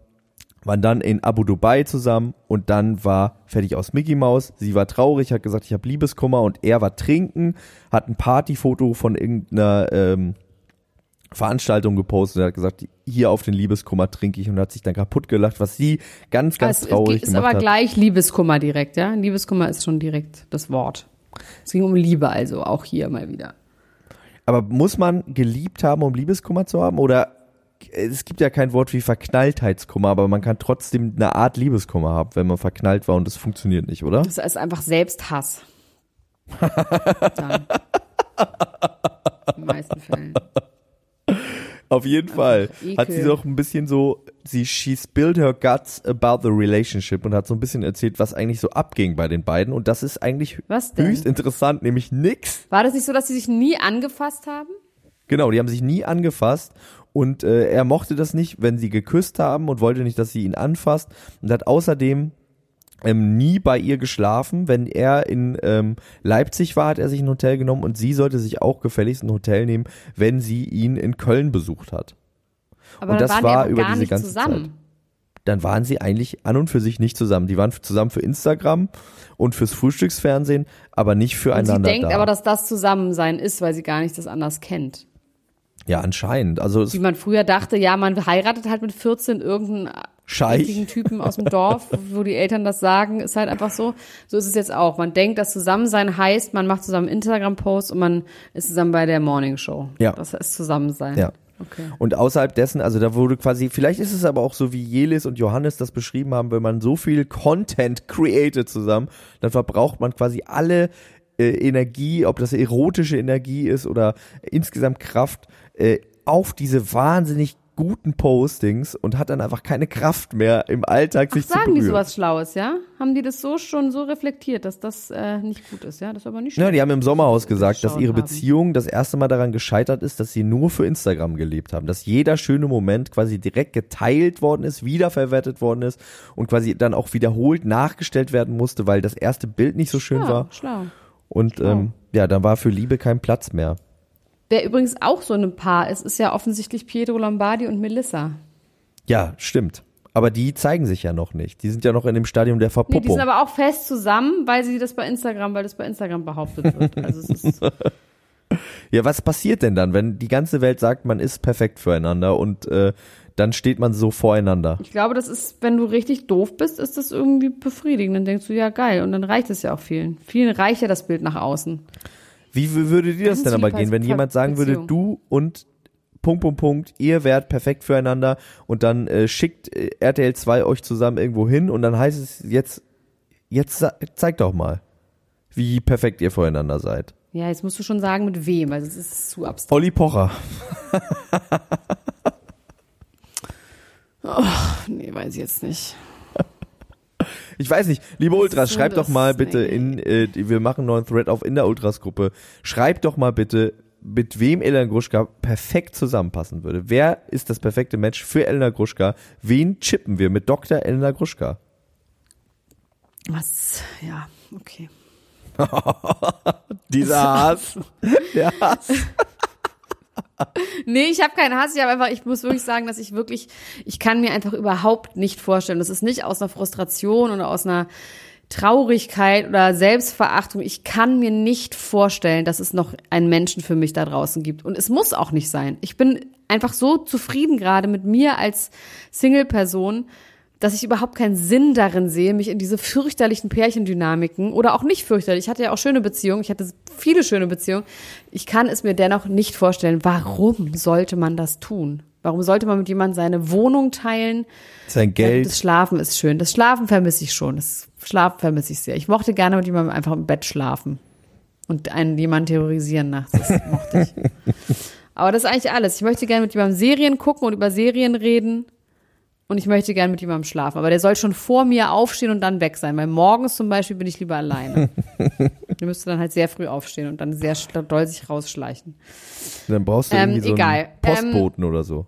waren 0.64 0.82
dann 0.82 1.00
in 1.00 1.22
Abu 1.22 1.44
Dubai 1.44 1.82
zusammen 1.84 2.34
und 2.48 2.70
dann 2.70 3.04
war 3.04 3.36
fertig 3.46 3.76
aus 3.76 3.92
Mickey 3.92 4.14
Mouse. 4.14 4.52
Sie 4.56 4.74
war 4.74 4.86
traurig, 4.86 5.32
hat 5.32 5.42
gesagt, 5.42 5.64
ich 5.64 5.72
habe 5.72 5.88
Liebeskummer 5.88 6.42
und 6.42 6.58
er 6.62 6.80
war 6.80 6.96
trinken, 6.96 7.54
hat 7.90 8.08
ein 8.08 8.16
Partyfoto 8.16 8.94
von 8.94 9.14
irgendeiner 9.14 9.92
ähm, 9.92 10.34
Veranstaltung 11.32 11.96
gepostet 11.96 12.40
und 12.40 12.46
hat 12.46 12.54
gesagt, 12.54 12.88
hier 13.06 13.30
auf 13.30 13.42
den 13.42 13.54
Liebeskummer 13.54 14.10
trinke 14.10 14.40
ich 14.40 14.48
und 14.48 14.58
hat 14.58 14.72
sich 14.72 14.82
dann 14.82 14.94
kaputt 14.94 15.28
gelacht, 15.28 15.60
was 15.60 15.76
sie 15.76 15.98
ganz, 16.30 16.58
ganz 16.58 16.82
es, 16.82 16.88
traurig 16.88 17.22
ist 17.22 17.28
gemacht 17.28 17.44
aber 17.44 17.54
hat. 17.54 17.58
gleich 17.60 17.96
Liebeskummer 17.96 18.58
direkt, 18.58 18.96
ja? 18.96 19.14
Liebeskummer 19.14 19.68
ist 19.68 19.84
schon 19.84 19.98
direkt 19.98 20.46
das 20.50 20.70
Wort. 20.70 21.08
Es 21.64 21.72
ging 21.72 21.82
um 21.82 21.94
Liebe 21.94 22.28
also, 22.28 22.62
auch 22.62 22.84
hier 22.84 23.08
mal 23.08 23.28
wieder. 23.28 23.54
Aber 24.46 24.62
muss 24.62 24.98
man 24.98 25.24
geliebt 25.26 25.84
haben, 25.84 26.02
um 26.02 26.14
Liebeskummer 26.14 26.66
zu 26.66 26.82
haben? 26.82 26.98
Oder 26.98 27.43
es 27.92 28.24
gibt 28.24 28.40
ja 28.40 28.50
kein 28.50 28.72
Wort 28.72 28.92
wie 28.92 29.00
Verknalltheitskummer, 29.00 30.08
aber 30.08 30.28
man 30.28 30.40
kann 30.40 30.58
trotzdem 30.58 31.14
eine 31.16 31.34
Art 31.34 31.56
Liebeskummer 31.56 32.10
haben, 32.10 32.30
wenn 32.34 32.46
man 32.46 32.58
verknallt 32.58 33.08
war 33.08 33.16
und 33.16 33.28
es 33.28 33.36
funktioniert 33.36 33.86
nicht, 33.86 34.04
oder? 34.04 34.22
Das 34.22 34.38
ist 34.38 34.56
einfach 34.56 34.82
Selbsthass. 34.82 35.62
Dann. 37.36 37.66
In 39.56 39.62
den 39.62 39.66
meisten 39.66 40.00
Fällen. 40.00 40.34
Auf 41.88 42.06
jeden 42.06 42.28
Fall 42.28 42.70
Ekel. 42.82 42.96
hat 42.96 43.12
sie 43.12 43.22
doch 43.22 43.44
ein 43.44 43.56
bisschen 43.56 43.86
so, 43.86 44.24
sie 44.42 44.66
she 44.66 44.96
spilled 44.96 45.36
her 45.36 45.52
guts 45.52 46.04
about 46.04 46.40
the 46.42 46.48
relationship 46.48 47.24
und 47.24 47.34
hat 47.34 47.46
so 47.46 47.54
ein 47.54 47.60
bisschen 47.60 47.82
erzählt, 47.82 48.18
was 48.18 48.34
eigentlich 48.34 48.60
so 48.60 48.70
abging 48.70 49.16
bei 49.16 49.28
den 49.28 49.44
beiden 49.44 49.72
und 49.72 49.86
das 49.86 50.02
ist 50.02 50.22
eigentlich 50.22 50.58
höchst 50.68 51.26
interessant, 51.26 51.82
nämlich 51.82 52.10
nix. 52.10 52.66
War 52.70 52.82
das 52.82 52.94
nicht 52.94 53.04
so, 53.04 53.12
dass 53.12 53.28
sie 53.28 53.34
sich 53.34 53.48
nie 53.48 53.76
angefasst 53.78 54.46
haben? 54.46 54.70
Genau, 55.28 55.50
die 55.50 55.58
haben 55.58 55.68
sich 55.68 55.82
nie 55.82 56.04
angefasst 56.04 56.72
und 57.14 57.44
äh, 57.44 57.68
er 57.70 57.84
mochte 57.84 58.16
das 58.16 58.34
nicht, 58.34 58.60
wenn 58.60 58.76
sie 58.76 58.90
geküsst 58.90 59.38
haben 59.38 59.68
und 59.68 59.80
wollte 59.80 60.02
nicht, 60.02 60.18
dass 60.18 60.32
sie 60.32 60.42
ihn 60.44 60.56
anfasst 60.56 61.08
und 61.40 61.50
hat 61.52 61.66
außerdem 61.66 62.32
ähm, 63.04 63.36
nie 63.36 63.60
bei 63.60 63.78
ihr 63.78 63.98
geschlafen. 63.98 64.66
Wenn 64.66 64.88
er 64.88 65.28
in 65.28 65.56
ähm, 65.62 65.94
Leipzig 66.24 66.74
war, 66.74 66.88
hat 66.88 66.98
er 66.98 67.08
sich 67.08 67.20
ein 67.20 67.28
Hotel 67.28 67.56
genommen 67.56 67.84
und 67.84 67.96
sie 67.96 68.14
sollte 68.14 68.40
sich 68.40 68.60
auch 68.62 68.80
gefälligst 68.80 69.22
ein 69.22 69.30
Hotel 69.30 69.64
nehmen, 69.64 69.84
wenn 70.16 70.40
sie 70.40 70.64
ihn 70.64 70.96
in 70.96 71.16
Köln 71.16 71.52
besucht 71.52 71.92
hat. 71.92 72.16
Aber 73.00 73.12
Und 73.12 73.20
dann 73.20 73.28
das 73.28 73.30
waren 73.30 73.44
war 73.44 73.66
über 73.68 73.82
gar 73.82 73.90
diese 73.90 74.00
nicht 74.00 74.10
ganze 74.10 74.26
zusammen. 74.26 74.64
Zeit. 74.64 74.70
Dann 75.44 75.62
waren 75.62 75.84
sie 75.84 76.00
eigentlich 76.00 76.44
an 76.44 76.56
und 76.56 76.68
für 76.68 76.80
sich 76.80 76.98
nicht 76.98 77.16
zusammen. 77.16 77.46
Die 77.46 77.56
waren 77.56 77.70
zusammen 77.70 78.10
für 78.10 78.20
Instagram 78.20 78.88
und 79.36 79.54
fürs 79.54 79.72
Frühstücksfernsehen, 79.72 80.66
aber 80.90 81.14
nicht 81.14 81.34
Und 81.34 81.38
sie 81.38 81.42
füreinander 81.42 81.88
denkt 81.90 82.10
da. 82.10 82.14
aber, 82.16 82.26
dass 82.26 82.42
das 82.42 82.66
Zusammensein 82.66 83.38
ist, 83.38 83.60
weil 83.60 83.72
sie 83.72 83.84
gar 83.84 84.00
nicht 84.00 84.18
das 84.18 84.26
anders 84.26 84.60
kennt. 84.60 85.06
Ja, 85.86 86.00
anscheinend. 86.00 86.60
Also 86.60 86.92
Wie 86.92 86.98
man 86.98 87.14
früher 87.14 87.44
dachte, 87.44 87.76
ja, 87.76 87.96
man 87.96 88.26
heiratet 88.26 88.68
halt 88.68 88.82
mit 88.82 88.92
14 88.92 89.40
irgendeinen 89.40 89.90
Scheich. 90.26 90.60
richtigen 90.60 90.86
Typen 90.86 91.20
aus 91.20 91.36
dem 91.36 91.44
Dorf, 91.44 91.88
wo 92.10 92.22
die 92.22 92.34
Eltern 92.34 92.64
das 92.64 92.80
sagen, 92.80 93.20
ist 93.20 93.36
halt 93.36 93.48
einfach 93.50 93.70
so. 93.70 93.94
So 94.26 94.38
ist 94.38 94.46
es 94.46 94.54
jetzt 94.54 94.72
auch. 94.72 94.96
Man 94.96 95.12
denkt, 95.12 95.38
dass 95.38 95.52
Zusammensein 95.52 96.16
heißt, 96.16 96.54
man 96.54 96.66
macht 96.66 96.84
zusammen 96.84 97.08
Instagram-Posts 97.08 97.92
und 97.92 97.98
man 97.98 98.22
ist 98.54 98.68
zusammen 98.68 98.92
bei 98.92 99.04
der 99.04 99.20
Morning 99.20 99.58
Show. 99.58 99.90
Ja. 99.98 100.12
Das 100.12 100.32
ist 100.32 100.54
Zusammensein. 100.54 101.18
Ja. 101.18 101.32
Okay. 101.60 101.84
Und 101.98 102.14
außerhalb 102.14 102.54
dessen, 102.54 102.80
also 102.80 102.98
da 102.98 103.14
wurde 103.14 103.36
quasi, 103.36 103.68
vielleicht 103.68 104.00
ist 104.00 104.12
es 104.12 104.24
aber 104.24 104.40
auch 104.40 104.54
so, 104.54 104.72
wie 104.72 104.82
Jelis 104.82 105.24
und 105.24 105.38
Johannes 105.38 105.76
das 105.76 105.92
beschrieben 105.92 106.34
haben, 106.34 106.50
wenn 106.50 106.62
man 106.62 106.80
so 106.80 106.96
viel 106.96 107.24
Content 107.24 108.08
created 108.08 108.68
zusammen, 108.68 109.08
dann 109.40 109.50
verbraucht 109.50 110.00
man 110.00 110.14
quasi 110.14 110.42
alle 110.46 110.90
äh, 111.38 111.50
Energie, 111.50 112.26
ob 112.26 112.38
das 112.38 112.52
erotische 112.52 113.18
Energie 113.18 113.68
ist 113.68 113.86
oder 113.86 114.14
insgesamt 114.42 114.98
Kraft, 114.98 115.48
äh, 115.74 115.98
auf 116.24 116.52
diese 116.52 116.92
wahnsinnig 116.92 117.56
guten 117.76 118.14
Postings 118.14 118.94
und 118.94 119.18
hat 119.18 119.30
dann 119.30 119.40
einfach 119.40 119.64
keine 119.64 119.88
Kraft 119.88 120.32
mehr 120.32 120.68
im 120.68 120.84
Alltag 120.84 121.30
Ach, 121.32 121.34
sich 121.34 121.46
zu 121.48 121.54
sagen 121.54 121.64
berühren. 121.64 121.80
die 121.80 121.86
sowas 121.88 122.14
Schlaues, 122.14 122.54
ja? 122.54 122.76
Haben 123.00 123.16
die 123.16 123.22
das 123.22 123.40
so 123.40 123.58
schon 123.58 123.90
so 123.90 124.04
reflektiert, 124.04 124.64
dass 124.64 124.78
das 124.78 125.10
äh, 125.10 125.38
nicht 125.38 125.68
gut 125.68 125.82
ist, 125.82 125.98
ja? 126.00 126.12
Das 126.12 126.22
ist 126.22 126.26
aber 126.28 126.40
nicht 126.40 126.56
Ja, 126.56 126.62
schlecht. 126.66 126.76
die 126.76 126.80
haben 126.80 126.92
im 126.92 127.02
Sommerhaus 127.02 127.48
gesagt, 127.48 127.82
dass 127.82 127.96
ihre 127.96 128.12
haben. 128.12 128.22
Beziehung 128.22 128.74
das 128.74 128.86
erste 128.86 129.16
Mal 129.16 129.26
daran 129.26 129.50
gescheitert 129.50 130.04
ist, 130.04 130.20
dass 130.20 130.32
sie 130.32 130.44
nur 130.44 130.70
für 130.70 130.86
Instagram 130.86 131.34
gelebt 131.34 131.72
haben. 131.72 131.88
Dass 131.88 132.06
jeder 132.06 132.36
schöne 132.36 132.68
Moment 132.68 133.10
quasi 133.10 133.40
direkt 133.40 133.72
geteilt 133.72 134.40
worden 134.40 134.62
ist, 134.62 134.84
wiederverwertet 134.84 135.60
worden 135.60 135.82
ist 135.82 136.00
und 136.36 136.46
quasi 136.46 136.76
dann 136.78 136.94
auch 136.94 137.12
wiederholt 137.12 137.64
nachgestellt 137.64 138.32
werden 138.32 138.56
musste, 138.56 138.86
weil 138.86 139.00
das 139.00 139.14
erste 139.14 139.48
Bild 139.48 139.74
nicht 139.74 139.90
so 139.90 139.98
schön 139.98 140.22
ja, 140.22 140.28
war. 140.28 140.46
schlau. 140.52 140.82
Und 141.28 141.58
ähm, 141.60 141.90
ja, 142.12 142.28
dann 142.28 142.44
war 142.44 142.56
für 142.56 142.68
Liebe 142.70 142.98
kein 142.98 143.18
Platz 143.18 143.52
mehr. 143.52 143.74
Wer 144.54 144.64
übrigens 144.64 144.94
auch 145.00 145.20
so 145.20 145.34
ein 145.34 145.56
Paar 145.56 145.90
ist, 145.90 146.06
ist 146.06 146.16
ja 146.20 146.32
offensichtlich 146.32 146.86
Pietro 146.86 147.18
Lombardi 147.18 147.66
und 147.66 147.80
Melissa. 147.80 148.36
Ja, 149.04 149.34
stimmt. 149.36 149.82
Aber 150.12 150.30
die 150.30 150.54
zeigen 150.54 150.86
sich 150.86 151.02
ja 151.02 151.12
noch 151.12 151.34
nicht. 151.34 151.64
Die 151.64 151.70
sind 151.70 151.84
ja 151.84 151.92
noch 151.92 152.06
in 152.06 152.14
dem 152.14 152.24
Stadium 152.24 152.60
der 152.60 152.68
Nee, 152.68 152.70
die 152.70 152.74
Verpuppung. 152.74 153.10
sind 153.10 153.20
aber 153.20 153.42
auch 153.42 153.48
fest 153.48 153.88
zusammen, 153.88 154.46
weil 154.46 154.62
sie 154.62 154.78
das 154.78 154.94
bei 154.94 155.08
Instagram, 155.08 155.54
weil 155.54 155.64
das 155.64 155.74
bei 155.74 155.84
Instagram 155.84 156.24
behauptet 156.24 156.78
wird. 156.78 156.96
Also 157.04 157.18
es 157.18 157.42
ist, 157.42 157.62
ja, 158.92 159.04
was 159.04 159.22
passiert 159.22 159.60
denn 159.62 159.74
dann, 159.74 159.92
wenn 159.92 160.20
die 160.20 160.28
ganze 160.28 160.60
Welt 160.60 160.78
sagt, 160.78 161.04
man 161.04 161.18
ist 161.18 161.42
perfekt 161.42 161.80
füreinander 161.80 162.38
und 162.38 162.68
äh, 162.68 162.92
dann 163.34 163.52
steht 163.52 163.80
man 163.80 163.92
so 163.92 164.12
voreinander? 164.12 164.78
ich 164.80 164.92
glaube, 164.92 165.14
das 165.14 165.26
ist, 165.26 165.62
wenn 165.62 165.78
du 165.78 165.84
richtig 165.84 166.28
doof 166.28 166.56
bist, 166.56 166.78
ist 166.78 166.96
das 166.96 167.10
irgendwie 167.10 167.48
befriedigend. 167.48 168.14
Dann 168.14 168.24
denkst 168.24 168.46
du, 168.46 168.52
ja 168.52 168.68
geil. 168.68 169.02
Und 169.02 169.10
dann 169.10 169.24
reicht 169.24 169.50
es 169.50 169.62
ja 169.62 169.74
auch 169.74 169.80
vielen. 169.80 170.18
Vielen 170.18 170.54
reicht 170.54 170.80
ja 170.80 170.86
das 170.86 171.08
Bild 171.08 171.22
nach 171.22 171.34
außen. 171.34 171.80
Wie 172.54 172.72
würde 172.72 173.14
dir 173.14 173.30
das 173.30 173.42
denn 173.42 173.52
aber 173.52 173.70
gehen, 173.70 173.90
wenn 173.90 174.02
jemand 174.02 174.32
sagen 174.32 174.56
würde, 174.56 174.86
du 174.86 175.20
und 175.28 175.66
Punkt, 176.22 176.40
Punkt, 176.40 176.58
Punkt, 176.58 176.94
ihr 176.98 177.22
wärt 177.22 177.48
perfekt 177.48 177.84
füreinander 177.84 178.38
und 178.66 178.82
dann 178.82 179.06
äh, 179.08 179.28
schickt 179.28 179.74
äh, 179.76 179.90
RTL 180.00 180.34
2 180.34 180.64
euch 180.64 180.82
zusammen 180.82 181.18
irgendwo 181.18 181.48
hin 181.48 181.68
und 181.68 181.82
dann 181.82 181.98
heißt 181.98 182.18
es 182.18 182.42
jetzt, 182.48 182.82
jetzt 183.50 183.84
zeigt 184.14 184.40
doch 184.40 184.54
mal, 184.54 184.80
wie 185.50 185.80
perfekt 185.80 186.22
ihr 186.22 186.30
füreinander 186.30 186.78
seid. 186.80 187.14
Ja, 187.32 187.48
jetzt 187.48 187.62
musst 187.62 187.78
du 187.78 187.82
schon 187.82 188.00
sagen, 188.00 188.24
mit 188.24 188.46
wem, 188.46 188.70
weil 188.70 188.80
das 188.80 188.96
ist 188.96 189.30
zu 189.30 189.44
abstrakt. 189.44 189.72
Olli 189.72 189.90
Pocher. 189.90 190.30
Nee, 194.86 195.12
weiß 195.12 195.34
ich 195.34 195.40
jetzt 195.40 195.62
nicht. 195.62 195.96
Ich 197.58 197.70
weiß 197.70 197.86
nicht, 197.86 198.02
liebe 198.18 198.36
Ultras, 198.36 198.70
so 198.70 198.76
schreibt 198.76 198.96
doch 198.96 199.08
mal 199.08 199.34
bitte 199.34 199.60
in, 199.64 199.98
äh, 199.98 200.28
wir 200.34 200.60
machen 200.60 200.80
einen 200.80 200.86
neuen 200.88 201.06
Thread 201.06 201.28
auf 201.28 201.44
in 201.44 201.54
der 201.54 201.66
Ultras-Gruppe. 201.66 202.32
Schreibt 202.62 203.04
doch 203.04 203.16
mal 203.16 203.32
bitte, 203.32 203.74
mit 204.04 204.38
wem 204.38 204.60
Elena 204.60 204.84
Gruschka 204.84 205.24
perfekt 205.24 205.96
zusammenpassen 205.96 206.62
würde. 206.62 206.90
Wer 206.90 207.22
ist 207.28 207.48
das 207.48 207.58
perfekte 207.58 207.96
Match 207.96 208.22
für 208.22 208.46
Elena 208.46 208.70
Gruschka? 208.70 209.14
Wen 209.40 209.80
chippen 209.80 210.18
wir 210.18 210.28
mit 210.30 210.48
Dr. 210.48 210.84
Elena 210.84 211.10
Gruschka? 211.10 211.58
Was? 213.28 213.82
Ja, 214.06 214.28
okay. 214.54 214.90
Dieser 216.88 217.22
Hass. 217.22 217.78
Der 218.34 218.52
Hass. 218.60 218.88
Nee, 220.86 221.06
ich 221.06 221.20
habe 221.22 221.34
keinen 221.34 221.54
Hass. 221.54 221.74
Ich 221.74 221.82
habe 221.82 221.92
einfach, 221.92 222.08
ich 222.08 222.24
muss 222.24 222.42
wirklich 222.42 222.62
sagen, 222.62 222.86
dass 222.86 222.98
ich 222.98 223.12
wirklich, 223.12 223.48
ich 223.84 223.98
kann 223.98 224.20
mir 224.20 224.32
einfach 224.32 224.52
überhaupt 224.52 225.16
nicht 225.16 225.40
vorstellen. 225.40 225.78
Das 225.78 225.90
ist 225.90 226.02
nicht 226.02 226.24
aus 226.24 226.42
einer 226.42 226.48
Frustration 226.48 227.30
oder 227.30 227.48
aus 227.48 227.66
einer 227.66 227.86
Traurigkeit 228.48 229.48
oder 229.48 229.74
Selbstverachtung. 229.74 230.60
Ich 230.60 230.84
kann 230.84 231.18
mir 231.18 231.30
nicht 231.30 231.74
vorstellen, 231.74 232.44
dass 232.44 232.60
es 232.60 232.72
noch 232.72 232.94
einen 233.10 233.28
Menschen 233.28 233.62
für 233.62 233.76
mich 233.76 233.92
da 233.92 234.04
draußen 234.04 234.42
gibt. 234.42 234.64
Und 234.64 234.76
es 234.76 234.88
muss 234.88 235.12
auch 235.12 235.32
nicht 235.32 235.50
sein. 235.50 235.78
Ich 235.80 235.96
bin 235.96 236.26
einfach 236.48 236.72
so 236.72 236.98
zufrieden 236.98 237.56
gerade 237.56 237.88
mit 237.88 238.04
mir 238.04 238.38
als 238.38 238.70
Single-Person, 239.10 240.06
dass 240.64 240.72
ich 240.72 240.82
überhaupt 240.82 241.14
keinen 241.14 241.36
Sinn 241.36 241.74
darin 241.74 242.08
sehe, 242.08 242.32
mich 242.32 242.48
in 242.48 242.56
diese 242.58 242.78
fürchterlichen 242.78 243.50
Pärchendynamiken 243.50 244.54
oder 244.54 244.74
auch 244.74 244.82
nicht 244.82 245.04
fürchterlich. 245.04 245.44
Ich 245.44 245.50
hatte 245.50 245.64
ja 245.64 245.72
auch 245.72 245.76
schöne 245.76 246.00
Beziehungen, 246.00 246.40
ich 246.40 246.48
hatte 246.48 246.66
viele 246.96 247.22
schöne 247.22 247.46
Beziehungen. 247.46 247.84
Ich 248.30 248.46
kann 248.46 248.66
es 248.66 248.82
mir 248.82 248.94
dennoch 248.94 249.26
nicht 249.26 249.56
vorstellen, 249.56 249.98
warum 250.04 250.72
sollte 250.72 251.16
man 251.16 251.36
das 251.36 251.60
tun? 251.60 252.02
Warum 252.22 252.40
sollte 252.40 252.64
man 252.64 252.78
mit 252.78 252.88
jemandem 252.88 253.14
seine 253.14 253.50
Wohnung 253.50 253.90
teilen? 253.90 254.46
Sein 254.86 255.12
Geld. 255.12 255.44
das 255.44 255.58
Schlafen 255.58 256.00
ist 256.00 256.16
schön. 256.18 256.38
Das 256.38 256.52
Schlafen 256.52 256.88
vermisse 256.88 257.24
ich 257.24 257.34
schon. 257.34 257.56
Das 257.56 257.88
Schlafen 258.02 258.38
vermisse 258.38 258.72
ich 258.72 258.80
sehr. 258.80 258.96
Ich 258.96 259.06
mochte 259.06 259.34
gerne 259.34 259.56
mit 259.56 259.66
jemandem 259.66 259.94
einfach 259.94 260.12
im 260.12 260.24
Bett 260.24 260.46
schlafen 260.46 260.98
und 261.68 261.92
einen 261.92 262.16
jemanden 262.16 262.46
terrorisieren 262.46 263.10
nachts. 263.10 263.32
Das 263.32 263.50
mochte 263.70 264.00
ich. 264.00 264.54
Aber 265.14 265.30
das 265.30 265.44
ist 265.44 265.50
eigentlich 265.50 265.70
alles. 265.70 265.96
Ich 265.96 266.02
möchte 266.02 266.26
gerne 266.26 266.40
mit 266.40 266.54
jemandem 266.54 266.78
Serien 266.78 267.18
gucken 267.18 267.48
und 267.48 267.52
über 267.52 267.70
Serien 267.70 268.14
reden 268.14 268.64
und 269.54 269.58
ich 269.58 269.66
möchte 269.68 269.94
gerne 269.94 270.10
mit 270.10 270.20
jemandem 270.20 270.42
schlafen. 270.42 270.78
Aber 270.78 270.90
der 270.90 270.98
soll 270.98 271.14
schon 271.14 271.32
vor 271.32 271.64
mir 271.64 271.92
aufstehen 271.92 272.32
und 272.32 272.40
dann 272.40 272.60
weg 272.60 272.76
sein. 272.76 272.96
Weil 272.96 273.06
morgens 273.06 273.54
zum 273.54 273.68
Beispiel 273.68 273.94
bin 273.94 274.08
ich 274.08 274.18
lieber 274.18 274.34
alleine. 274.34 274.90
der 275.78 275.86
müsste 275.86 276.10
dann 276.10 276.18
halt 276.18 276.32
sehr 276.32 276.48
früh 276.48 276.66
aufstehen 276.66 277.06
und 277.06 277.20
dann 277.20 277.32
sehr 277.32 277.54
doll 277.86 278.04
sich 278.08 278.28
rausschleichen. 278.28 278.96
Dann 279.68 279.84
brauchst 279.84 280.12
du 280.12 280.16
Ähm, 280.16 280.30
irgendwie 280.30 280.48
so 280.48 280.54
egal. 280.54 280.88
einen 281.02 281.32
Postboten 281.32 281.62
oder 281.62 281.84
so. 281.84 282.06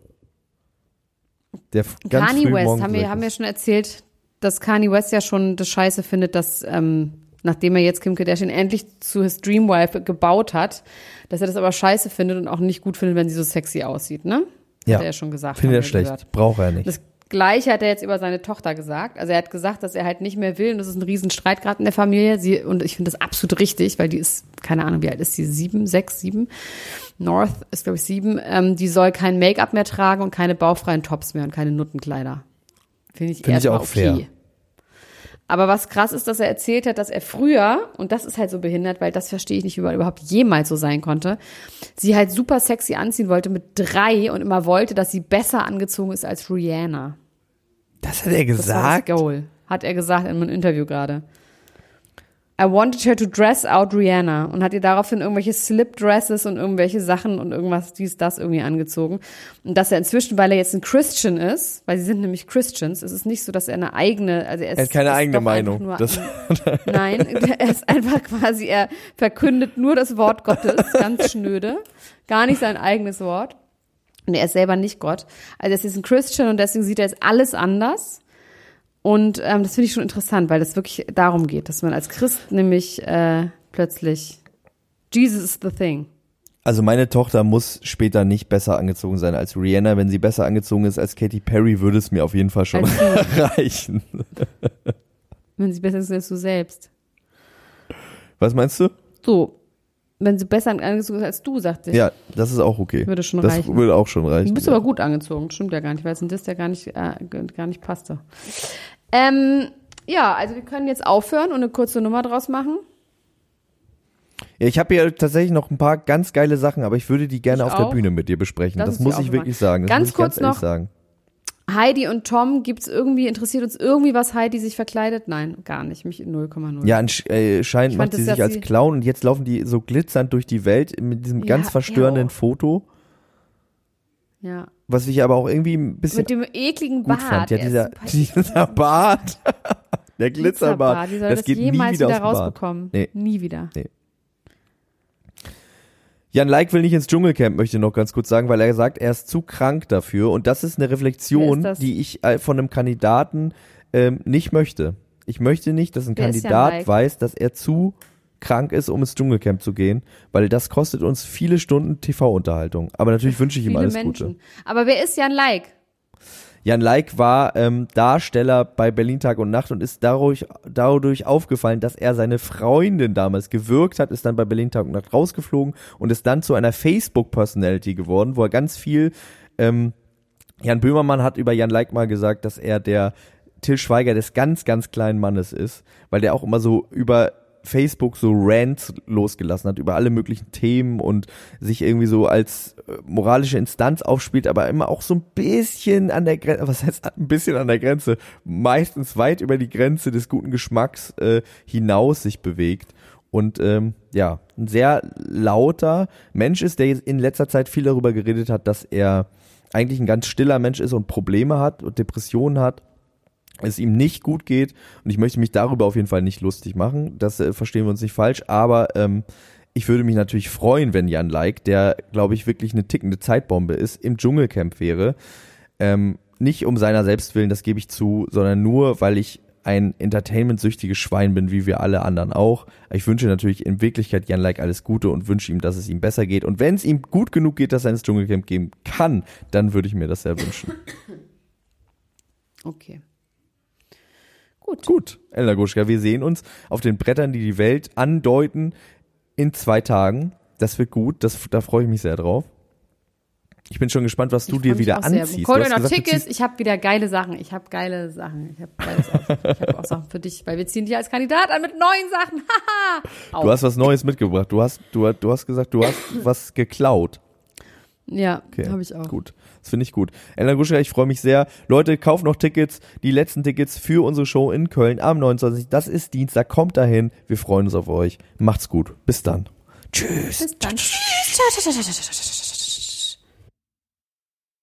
Der 1.72 1.84
ganz 2.09 2.32
Kanye 2.32 2.53
West, 2.53 2.82
haben 2.82 2.92
wir, 2.92 3.09
haben 3.09 3.22
wir 3.22 3.30
schon 3.30 3.47
erzählt, 3.47 4.03
dass 4.40 4.59
Kanye 4.59 4.90
West 4.90 5.12
ja 5.12 5.20
schon 5.20 5.55
das 5.55 5.68
Scheiße 5.68 6.03
findet, 6.03 6.34
dass, 6.34 6.64
ähm, 6.64 7.12
nachdem 7.44 7.76
er 7.76 7.82
jetzt 7.82 8.01
Kim 8.01 8.16
Kardashian 8.16 8.51
endlich 8.51 8.86
zu 8.99 9.22
his 9.22 9.40
Dreamwife 9.40 10.01
gebaut 10.01 10.53
hat, 10.53 10.82
dass 11.28 11.42
er 11.42 11.47
das 11.47 11.55
aber 11.55 11.70
scheiße 11.70 12.11
findet 12.11 12.38
und 12.38 12.49
auch 12.49 12.59
nicht 12.59 12.80
gut 12.80 12.97
findet, 12.97 13.14
wenn 13.14 13.28
sie 13.28 13.36
so 13.36 13.44
sexy 13.44 13.84
aussieht, 13.84 14.24
ne? 14.24 14.42
Ja. 14.84 14.97
Hat 14.97 15.03
er 15.03 15.07
ja 15.07 15.12
schon 15.12 15.30
gesagt. 15.30 15.61
Findet 15.61 15.76
er 15.76 15.82
schlecht. 15.82 16.07
gehört. 16.07 16.32
Braucht 16.32 16.59
er 16.59 16.72
nicht. 16.72 16.88
Das 16.88 17.01
Gleiche 17.29 17.72
hat 17.72 17.83
er 17.83 17.89
jetzt 17.89 18.05
über 18.05 18.18
seine 18.20 18.41
Tochter 18.41 18.74
gesagt. 18.74 19.18
Also 19.18 19.33
er 19.33 19.39
hat 19.39 19.51
gesagt, 19.51 19.83
dass 19.83 19.97
er 19.97 20.05
halt 20.05 20.20
nicht 20.20 20.37
mehr 20.37 20.59
will 20.59 20.72
und 20.72 20.79
das 20.79 20.87
ist 20.87 20.95
ein 20.95 21.03
Riesenstreit 21.03 21.61
gerade 21.61 21.81
in 21.81 21.85
der 21.85 21.93
Familie. 21.93 22.39
Sie, 22.39 22.62
und 22.62 22.85
ich 22.85 22.97
finde 22.97 23.11
das 23.11 23.20
absolut 23.20 23.59
richtig, 23.59 23.99
weil 23.99 24.09
die 24.09 24.18
ist, 24.18 24.45
keine 24.62 24.85
Ahnung, 24.85 25.03
wie 25.03 25.11
alt 25.11 25.20
ist 25.20 25.33
sie? 25.33 25.45
Sieben, 25.45 25.89
sechs, 25.89 26.20
sieben? 26.20 26.49
North 27.18 27.51
ist, 27.72 27.85
glaube 27.85 27.97
ich, 27.97 28.03
sieben. 28.03 28.41
Ähm, 28.45 28.77
die 28.77 28.89
soll 28.89 29.11
kein 29.11 29.39
Make-up 29.41 29.72
mehr 29.72 29.85
tragen 29.85 30.22
und 30.22 30.31
keine 30.31 30.55
bauchfreien 30.55 31.03
Tops 31.03 31.35
mehr 31.35 31.43
und 31.43 31.51
keine 31.51 31.72
Nuttenkleider. 31.72 32.45
Finde 33.12 33.33
ich 33.33 33.43
Finde 33.43 33.59
ich 33.59 33.68
auch 33.68 33.81
okay. 33.81 33.87
fair. 33.87 34.27
Aber 35.49 35.68
was 35.68 35.88
krass 35.88 36.12
ist, 36.12 36.26
dass 36.26 36.40
er 36.40 36.49
erzählt 36.49 36.86
hat, 36.86 36.99
dass 36.99 37.09
er 37.09 37.20
früher, 37.20 37.90
und 37.99 38.11
das 38.11 38.24
ist 38.24 38.36
halt 38.36 38.51
so 38.51 38.59
behindert, 38.59 39.01
weil 39.01 39.12
das 39.12 39.28
verstehe 39.28 39.59
ich 39.59 39.64
nicht, 39.64 39.76
wie 39.76 39.82
man 39.82 39.94
überhaupt 39.94 40.20
jemals 40.20 40.68
so 40.68 40.76
sein 40.76 41.01
konnte, 41.01 41.38
sie 41.97 42.16
halt 42.16 42.32
super 42.32 42.59
sexy 42.59 42.94
anziehen 42.94 43.28
wollte 43.28 43.49
mit 43.49 43.62
drei 43.76 44.32
und 44.32 44.40
immer 44.40 44.64
wollte, 44.64 44.94
dass 44.94 45.12
sie 45.12 45.20
besser 45.20 45.64
angezogen 45.64 46.12
ist 46.12 46.24
als 46.24 46.51
Rihanna. 46.51 47.16
Das 48.01 48.24
hat 48.24 48.32
er 48.32 48.44
Das 48.44 48.68
war 48.68 48.99
gesagt. 48.99 49.09
das 49.09 49.16
Goal, 49.16 49.44
hat 49.66 49.84
er 49.84 49.94
gesagt 49.94 50.24
in 50.26 50.36
einem 50.36 50.49
Interview 50.49 50.84
gerade. 50.84 51.22
I 52.59 52.64
wanted 52.64 53.04
her 53.04 53.14
to 53.14 53.26
dress 53.26 53.66
out 53.66 53.92
Rihanna 53.92 54.46
und 54.46 54.62
hat 54.62 54.72
ihr 54.72 54.80
daraufhin 54.80 55.20
irgendwelche 55.20 55.52
Slip-Dresses 55.52 56.46
und 56.46 56.57
irgendwelche 56.57 57.02
Sachen 57.02 57.38
und 57.38 57.52
irgendwas 57.52 57.92
dies, 57.92 58.16
das 58.16 58.38
irgendwie 58.38 58.62
angezogen. 58.62 59.20
Und 59.62 59.76
dass 59.76 59.92
er 59.92 59.98
inzwischen, 59.98 60.38
weil 60.38 60.52
er 60.52 60.57
jetzt 60.57 60.74
ein 60.74 60.80
Christian 60.80 61.36
ist, 61.36 61.82
weil 61.84 61.98
sie 61.98 62.04
sind 62.04 62.22
nämlich 62.22 62.46
Christians, 62.46 63.02
ist 63.02 63.12
es 63.12 63.26
nicht 63.26 63.44
so, 63.44 63.52
dass 63.52 63.68
er 63.68 63.74
eine 63.74 63.92
eigene, 63.92 64.46
also 64.46 64.64
er, 64.64 64.72
ist, 64.72 64.78
Er 64.78 64.84
hat 64.84 64.90
keine 64.90 65.11
ist 65.11 65.16
eigene 65.16 65.40
Meinung. 65.42 65.82
Nur 65.82 65.98
nein, 66.86 67.26
er 67.59 67.68
ist 67.68 67.86
einfach 67.90 68.22
quasi, 68.22 68.66
er 68.66 68.88
verkündet 69.18 69.76
nur 69.76 69.94
das 69.94 70.16
Wort 70.16 70.44
Gottes, 70.44 70.92
ganz 70.94 71.30
schnöde, 71.30 71.76
gar 72.26 72.46
nicht 72.46 72.61
sein 72.61 72.78
eigenes 72.78 73.20
Wort. 73.20 73.54
Und 74.26 74.34
er 74.34 74.46
ist 74.46 74.54
selber 74.54 74.76
nicht 74.76 74.98
Gott. 74.98 75.26
Also 75.59 75.76
er 75.76 75.84
ist 75.84 75.96
ein 75.96 76.02
Christian 76.02 76.48
und 76.48 76.57
deswegen 76.59 76.84
sieht 76.84 76.98
er 76.98 77.04
jetzt 77.04 77.22
alles 77.22 77.52
anders. 77.54 78.20
Und 79.07 79.40
ähm, 79.44 79.62
das 79.62 79.76
finde 79.76 79.86
ich 79.86 79.92
schon 79.92 80.02
interessant, 80.02 80.50
weil 80.50 80.59
das 80.59 80.74
wirklich 80.74 81.07
darum 81.14 81.46
geht, 81.46 81.68
dass 81.68 81.82
man 81.82 81.92
als 81.92 82.09
Christ 82.09 82.50
nämlich 82.50 83.07
äh, 83.07 83.50
plötzlich 83.70 84.40
Jesus 85.14 85.44
is 85.44 85.61
the 85.62 85.70
thing. 85.70 86.07
Also 86.64 86.82
meine 86.82 87.09
Tochter 87.09 87.44
muss 87.44 87.78
später 87.84 88.24
nicht 88.24 88.48
besser 88.48 88.76
angezogen 88.76 89.16
sein 89.16 89.36
als 89.36 89.57
Rihanna. 89.57 89.96
Wenn 89.96 90.09
sie 90.09 90.18
besser 90.18 90.44
angezogen 90.44 90.86
ist 90.86 90.98
als 90.98 91.14
Katy 91.14 91.38
Perry, 91.38 91.78
würde 91.78 91.98
es 91.98 92.11
mir 92.11 92.24
auf 92.24 92.34
jeden 92.34 92.50
Fall 92.50 92.64
schon 92.64 92.84
reichen. 93.36 94.02
wenn 95.57 95.72
sie 95.72 95.78
besser 95.78 95.98
ist 95.98 96.11
als 96.11 96.26
du 96.26 96.34
selbst. 96.34 96.90
Was 98.40 98.54
meinst 98.54 98.80
du? 98.80 98.88
So, 99.24 99.61
wenn 100.18 100.36
sie 100.36 100.46
besser 100.46 100.70
angezogen 100.70 101.20
ist 101.20 101.24
als 101.24 101.42
du, 101.44 101.61
sagte 101.61 101.90
ich. 101.90 101.96
Ja, 101.96 102.11
das 102.34 102.50
ist 102.50 102.59
auch 102.59 102.80
okay. 102.80 103.07
Würde 103.07 103.22
schon 103.22 103.40
das 103.40 103.52
reichen. 103.52 103.76
würde 103.76 103.94
auch 103.94 104.09
schon 104.09 104.26
reichen. 104.26 104.48
Du 104.48 104.54
bist 104.54 104.66
ja. 104.66 104.72
aber 104.72 104.82
gut 104.82 104.98
angezogen, 104.98 105.50
stimmt 105.52 105.72
ja 105.72 105.78
gar 105.80 105.94
nicht, 105.94 106.04
weil 106.04 106.14
es 106.14 106.22
ein 106.22 106.28
Diss, 106.28 106.42
der 106.42 106.57
gar 106.57 106.68
nicht, 106.68 106.88
äh, 106.88 107.12
gar 107.54 107.66
nicht 107.66 107.82
passte. 107.82 108.18
Ähm, 109.12 109.68
ja, 110.07 110.34
also 110.34 110.54
wir 110.54 110.62
können 110.62 110.86
jetzt 110.88 111.07
aufhören 111.07 111.50
und 111.50 111.57
eine 111.57 111.68
kurze 111.68 112.00
Nummer 112.00 112.22
draus 112.22 112.48
machen. 112.48 112.78
Ja, 114.59 114.66
ich 114.68 114.78
habe 114.78 114.94
hier 114.94 115.14
tatsächlich 115.14 115.52
noch 115.52 115.70
ein 115.70 115.78
paar 115.78 115.96
ganz 115.98 116.32
geile 116.32 116.57
Sachen, 116.57 116.82
aber 116.82 116.96
ich 116.96 117.09
würde 117.09 117.28
die 117.28 117.42
gerne 117.42 117.62
Ich 117.62 117.66
auf 117.66 117.74
der 117.74 117.86
auch. 117.86 117.90
Bühne 117.92 118.11
mit 118.11 118.28
dir 118.28 118.38
besprechen. 118.38 118.78
Das 118.84 118.98
die 118.98 119.04
muss 119.04 119.18
ich 119.18 119.32
wirklich 119.32 119.57
sagen. 119.57 119.86
Das 119.86 119.96
Ganz 119.96 120.12
kurz 120.14 120.36
ganz 120.36 120.40
noch. 120.57 120.61
sagen. 120.61 120.88
Heidi 121.68 122.07
und 122.07 122.24
Tom, 122.24 122.62
gibt's 122.62 122.86
irgendwie, 122.86 123.26
interessiert 123.26 123.64
uns 123.64 123.74
irgendwie, 123.74 124.14
was 124.14 124.34
Heidi 124.34 124.61
sich 124.61 124.76
verkleidet? 124.76 125.26
Nein, 125.26 125.59
gar 125.64 125.82
nicht. 125.82 126.04
Mich 126.04 126.20
0,0. 126.20 126.86
Ja, 126.86 126.98
ansch- 126.98 127.28
äh, 127.28 127.96
macht 127.96 128.14
sie 128.14 128.22
sich 128.22 128.40
als 128.40 128.61
Clown 128.61 128.92
und 128.94 129.04
jetzt 129.04 129.24
laufen 129.24 129.44
die 129.44 129.64
so 129.66 129.80
glitzernd 129.80 130.32
durch 130.32 130.46
die 130.46 130.64
Welt 130.64 131.00
mit 131.02 131.24
diesem 131.26 131.40
Ja, 131.40 131.46
ganz 131.46 131.68
verstörenden 131.70 132.28
ew. 132.28 132.32
Foto, 132.32 132.86
ja. 134.47 134.66
was 134.88 135.07
ich 135.07 135.22
aber 135.22 135.34
auch 135.34 135.49
irgendwie 135.49 135.74
ein 135.74 135.99
bisschen 135.99 136.20
Mit 136.20 136.30
dem 136.30 136.44
ekligen 136.53 137.03
Bart. 137.03 137.22
fand. 137.22 137.51
Ja, 137.51 137.59
dieser, 137.59 137.90
dieser 138.12 138.66
Bart. 138.66 139.38
Der 140.18 140.30
Glitzerbart. 140.30 141.11
Wie 141.11 141.18
soll 141.18 141.28
das 141.28 141.40
das, 141.40 141.44
geht 141.44 141.59
jemals 141.59 141.99
wieder, 141.99 142.09
wieder 142.09 142.18
rausbekommen? 142.18 142.88
Nee. 142.92 143.11
Nie 143.12 143.42
wieder. 143.42 143.68
Jan 146.30 146.49
Like 146.49 146.72
will 146.72 146.82
nicht 146.82 146.92
ins 146.92 147.07
Dschungelcamp, 147.07 147.57
möchte 147.57 147.76
ich 147.76 147.80
noch 147.80 147.92
ganz 147.92 148.12
kurz 148.12 148.28
sagen, 148.28 148.49
weil 148.49 148.61
er 148.61 148.72
sagt, 148.74 148.99
er 148.99 149.11
ist 149.11 149.28
zu 149.28 149.42
krank 149.42 149.88
dafür. 149.88 150.30
Und 150.30 150.47
das 150.47 150.64
ist 150.64 150.78
eine 150.78 150.90
Reflexion, 150.90 151.64
ist 151.64 151.82
die 151.82 152.01
ich 152.01 152.24
äh, 152.24 152.38
von 152.38 152.59
einem 152.59 152.70
Kandidaten 152.70 153.53
ähm, 153.92 154.20
nicht 154.24 154.53
möchte. 154.53 154.94
Ich 155.26 155.40
möchte 155.40 155.72
nicht, 155.72 155.97
dass 155.97 156.07
ein 156.07 156.16
Wer 156.16 156.26
Kandidat 156.26 156.86
weiß, 156.86 157.18
dass 157.18 157.34
er 157.34 157.53
zu 157.53 157.94
krank 158.41 158.72
ist, 158.72 158.89
um 158.89 159.01
ins 159.01 159.14
Dschungelcamp 159.14 159.62
zu 159.62 159.72
gehen, 159.72 160.03
weil 160.32 160.49
das 160.49 160.68
kostet 160.68 161.03
uns 161.03 161.24
viele 161.24 161.59
Stunden 161.59 162.01
TV-Unterhaltung. 162.01 162.91
Aber 162.99 163.11
natürlich 163.11 163.39
wünsche 163.41 163.61
ich 163.61 163.66
ihm 163.66 163.76
alles 163.76 163.95
Menschen. 163.95 164.26
Gute. 164.28 164.39
Aber 164.64 164.87
wer 164.87 165.03
ist 165.03 165.16
Jan 165.16 165.32
Like? 165.32 165.76
Jan 166.66 166.80
Like 166.80 167.16
war 167.16 167.55
ähm, 167.55 167.87
Darsteller 167.95 168.64
bei 168.64 168.91
Berlin 168.91 169.20
Tag 169.20 169.39
und 169.39 169.51
Nacht 169.51 169.70
und 169.70 169.80
ist 169.84 170.03
dadurch, 170.03 170.45
dadurch 170.68 171.24
aufgefallen, 171.24 171.78
dass 171.78 171.95
er 171.95 172.16
seine 172.16 172.41
Freundin 172.41 173.14
damals 173.14 173.51
gewirkt 173.51 174.01
hat, 174.01 174.11
ist 174.11 174.26
dann 174.26 174.34
bei 174.34 174.45
Berlin 174.45 174.72
Tag 174.72 174.84
und 174.84 174.91
Nacht 174.91 175.12
rausgeflogen 175.12 175.74
und 176.01 176.11
ist 176.11 176.26
dann 176.26 176.43
zu 176.43 176.55
einer 176.55 176.72
Facebook-Personality 176.72 177.95
geworden, 177.95 178.34
wo 178.34 178.43
er 178.43 178.49
ganz 178.49 178.76
viel, 178.76 179.12
ähm, 179.59 179.93
Jan 180.61 180.80
Böhmermann 180.80 181.22
hat 181.22 181.37
über 181.37 181.53
Jan 181.53 181.70
Like 181.70 181.93
mal 181.93 182.09
gesagt, 182.09 182.45
dass 182.45 182.59
er 182.59 182.80
der 182.80 183.12
Till 183.61 183.78
Schweiger 183.78 184.14
des 184.14 184.34
ganz, 184.34 184.64
ganz 184.64 184.91
kleinen 184.91 185.20
Mannes 185.20 185.53
ist, 185.53 185.84
weil 186.11 186.20
der 186.20 186.34
auch 186.34 186.43
immer 186.43 186.59
so 186.59 186.89
über 186.91 187.32
Facebook 187.67 188.17
so 188.17 188.33
Rants 188.35 188.95
losgelassen 189.07 189.69
hat 189.69 189.79
über 189.79 189.95
alle 189.95 190.11
möglichen 190.11 190.51
Themen 190.53 191.01
und 191.01 191.27
sich 191.61 191.83
irgendwie 191.83 192.07
so 192.07 192.27
als 192.27 192.77
äh, 192.89 192.97
moralische 193.05 193.59
Instanz 193.59 194.03
aufspielt, 194.03 194.47
aber 194.47 194.69
immer 194.69 194.89
auch 194.89 195.03
so 195.03 195.14
ein 195.14 195.25
bisschen 195.35 196.11
an 196.11 196.25
der 196.25 196.39
Grenze, 196.39 196.69
was 196.69 196.85
heißt 196.85 197.17
ein 197.17 197.29
bisschen 197.29 197.57
an 197.57 197.67
der 197.67 197.79
Grenze, 197.79 198.17
meistens 198.45 199.17
weit 199.17 199.41
über 199.41 199.59
die 199.59 199.69
Grenze 199.69 200.11
des 200.11 200.29
guten 200.29 200.51
Geschmacks 200.51 201.11
äh, 201.19 201.43
hinaus 201.64 202.23
sich 202.23 202.41
bewegt. 202.41 202.95
Und 203.31 203.59
ähm, 203.61 203.95
ja, 204.14 204.41
ein 204.57 204.69
sehr 204.69 205.03
lauter 205.17 206.09
Mensch 206.33 206.62
ist, 206.62 206.79
der 206.79 207.07
in 207.07 207.19
letzter 207.19 207.49
Zeit 207.49 207.69
viel 207.69 207.83
darüber 207.83 208.12
geredet 208.12 208.49
hat, 208.49 208.67
dass 208.67 208.85
er 208.85 209.27
eigentlich 209.73 210.01
ein 210.01 210.07
ganz 210.07 210.27
stiller 210.27 210.59
Mensch 210.59 210.81
ist 210.81 210.93
und 210.93 211.07
Probleme 211.07 211.59
hat 211.59 211.83
und 211.83 211.99
Depressionen 211.99 212.59
hat 212.59 212.83
es 213.62 213.78
ihm 213.78 213.96
nicht 213.96 214.22
gut 214.22 214.46
geht 214.46 214.74
und 215.04 215.11
ich 215.11 215.18
möchte 215.18 215.40
mich 215.40 215.52
darüber 215.52 215.84
auf 215.84 215.96
jeden 215.96 216.09
Fall 216.09 216.22
nicht 216.22 216.40
lustig 216.40 216.74
machen, 216.74 217.18
das 217.18 217.40
äh, 217.40 217.52
verstehen 217.52 217.84
wir 217.84 217.90
uns 217.90 218.02
nicht 218.02 218.12
falsch, 218.12 218.42
aber 218.46 218.96
ähm, 218.96 219.24
ich 219.74 219.88
würde 219.88 220.04
mich 220.04 220.16
natürlich 220.16 220.48
freuen, 220.48 220.94
wenn 220.94 221.07
Jan 221.07 221.28
Like, 221.28 221.64
der 221.64 221.96
glaube 222.12 222.34
ich 222.34 222.46
wirklich 222.46 222.72
eine 222.72 222.88
tickende 222.88 223.18
Zeitbombe 223.18 223.74
ist, 223.74 224.02
im 224.02 224.16
Dschungelcamp 224.16 224.80
wäre. 224.80 225.16
Ähm, 225.78 226.18
nicht 226.38 226.64
um 226.64 226.76
seiner 226.76 227.04
selbst 227.04 227.34
willen, 227.34 227.50
das 227.50 227.62
gebe 227.62 227.78
ich 227.78 227.88
zu, 227.88 228.26
sondern 228.30 228.62
nur, 228.62 229.00
weil 229.00 229.18
ich 229.18 229.40
ein 229.64 229.94
entertainment-süchtiges 229.98 230.96
Schwein 230.96 231.34
bin, 231.34 231.50
wie 231.50 231.66
wir 231.66 231.80
alle 231.80 232.02
anderen 232.02 232.32
auch. 232.32 232.66
Ich 232.90 233.07
wünsche 233.07 233.26
natürlich 233.26 233.66
in 233.66 233.82
Wirklichkeit 233.82 234.28
Jan 234.28 234.40
Like 234.40 234.61
alles 234.61 234.84
Gute 234.84 235.11
und 235.11 235.26
wünsche 235.26 235.50
ihm, 235.50 235.61
dass 235.61 235.76
es 235.76 235.88
ihm 235.88 236.00
besser 236.00 236.24
geht. 236.24 236.44
Und 236.44 236.61
wenn 236.61 236.76
es 236.76 236.84
ihm 236.84 237.02
gut 237.02 237.32
genug 237.32 237.57
geht, 237.57 237.72
dass 237.72 237.84
er 237.84 237.90
ins 237.90 238.02
Dschungelcamp 238.02 238.46
gehen 238.46 238.70
kann, 238.84 239.24
dann 239.50 239.72
würde 239.72 239.88
ich 239.88 239.94
mir 239.94 240.07
das 240.07 240.22
sehr 240.22 240.38
wünschen. 240.38 240.72
Okay. 242.64 243.00
Gut. 244.67 244.85
Gut, 244.85 245.21
Elena 245.31 245.55
Guschka, 245.55 245.87
wir 245.87 246.01
sehen 246.01 246.23
uns 246.23 246.43
auf 246.69 246.81
den 246.81 246.99
Brettern, 246.99 247.33
die 247.33 247.39
die 247.41 247.57
Welt 247.57 247.91
andeuten, 247.95 248.75
in 249.37 249.53
zwei 249.55 249.81
Tagen. 249.81 250.33
Das 250.59 250.79
wird 250.79 250.91
gut, 250.91 251.23
das, 251.23 251.39
da 251.51 251.61
freue 251.61 251.85
ich 251.85 251.89
mich 251.89 252.03
sehr 252.03 252.17
drauf. 252.17 252.45
Ich 253.69 253.79
bin 253.81 253.91
schon 253.91 254.05
gespannt, 254.05 254.33
was 254.33 254.47
du 254.47 254.59
dir 254.59 254.79
wieder 254.79 255.03
anziehst. 255.05 255.49
Hast 255.49 255.49
noch 255.49 255.77
gesagt, 255.77 255.89
Tickets. 255.95 256.27
Ich 256.27 256.41
habe 256.41 256.59
wieder 256.59 256.79
geile 256.79 257.09
Sachen. 257.09 257.35
Ich 257.39 257.53
habe 257.53 257.64
geile 257.69 258.11
Sachen. 258.11 258.51
Ich 258.55 258.61
habe 258.61 258.73
habe 258.79 259.79
auch 259.79 259.85
Sachen 259.85 260.09
für 260.09 260.21
dich, 260.21 260.47
weil 260.47 260.57
wir 260.57 260.67
ziehen 260.67 260.87
dich 260.87 260.97
als 260.97 261.11
Kandidat 261.11 261.51
an 261.51 261.62
mit 261.62 261.73
neuen 261.73 262.11
Sachen. 262.11 262.43
Du 263.33 263.51
hast 263.51 263.62
was 263.62 263.77
Neues 263.77 264.05
mitgebracht. 264.05 264.51
Du 264.51 264.62
hast, 264.62 264.81
du, 264.93 265.12
du 265.12 265.31
hast 265.33 265.47
gesagt, 265.47 265.75
du 265.75 265.85
hast 265.85 265.97
was 266.25 266.55
geklaut. 266.55 267.21
ja, 268.07 268.43
Okay, 268.47 268.69
habe 268.69 268.83
ich 268.83 268.95
auch. 268.95 269.09
Gut, 269.09 269.35
das 269.67 269.71
finde 269.71 269.83
ich 269.83 269.91
gut. 269.91 270.12
Elena 270.37 270.55
Guschka, 270.55 270.79
ich 270.79 270.91
freue 270.91 271.07
mich 271.07 271.21
sehr. 271.21 271.49
Leute, 271.67 271.99
kauft 271.99 272.25
noch 272.25 272.37
Tickets. 272.37 272.79
Die 273.03 273.11
letzten 273.11 273.43
Tickets 273.43 273.77
für 273.79 274.05
unsere 274.05 274.25
Show 274.25 274.53
in 274.53 274.71
Köln 274.71 275.01
am 275.01 275.19
29. 275.19 275.69
Das 275.69 275.89
ist 275.89 276.14
Dienstag. 276.14 276.49
Kommt 276.49 276.77
dahin. 276.77 277.11
Wir 277.27 277.37
freuen 277.37 277.67
uns 277.67 277.75
auf 277.75 277.89
euch. 277.89 278.19
Macht's 278.39 278.69
gut. 278.69 278.95
Bis 279.07 279.25
dann. 279.25 279.49
Tschüss. 279.91 280.39
Bis 280.39 280.59
dann. 280.59 280.77
Tschüss. 280.77 282.45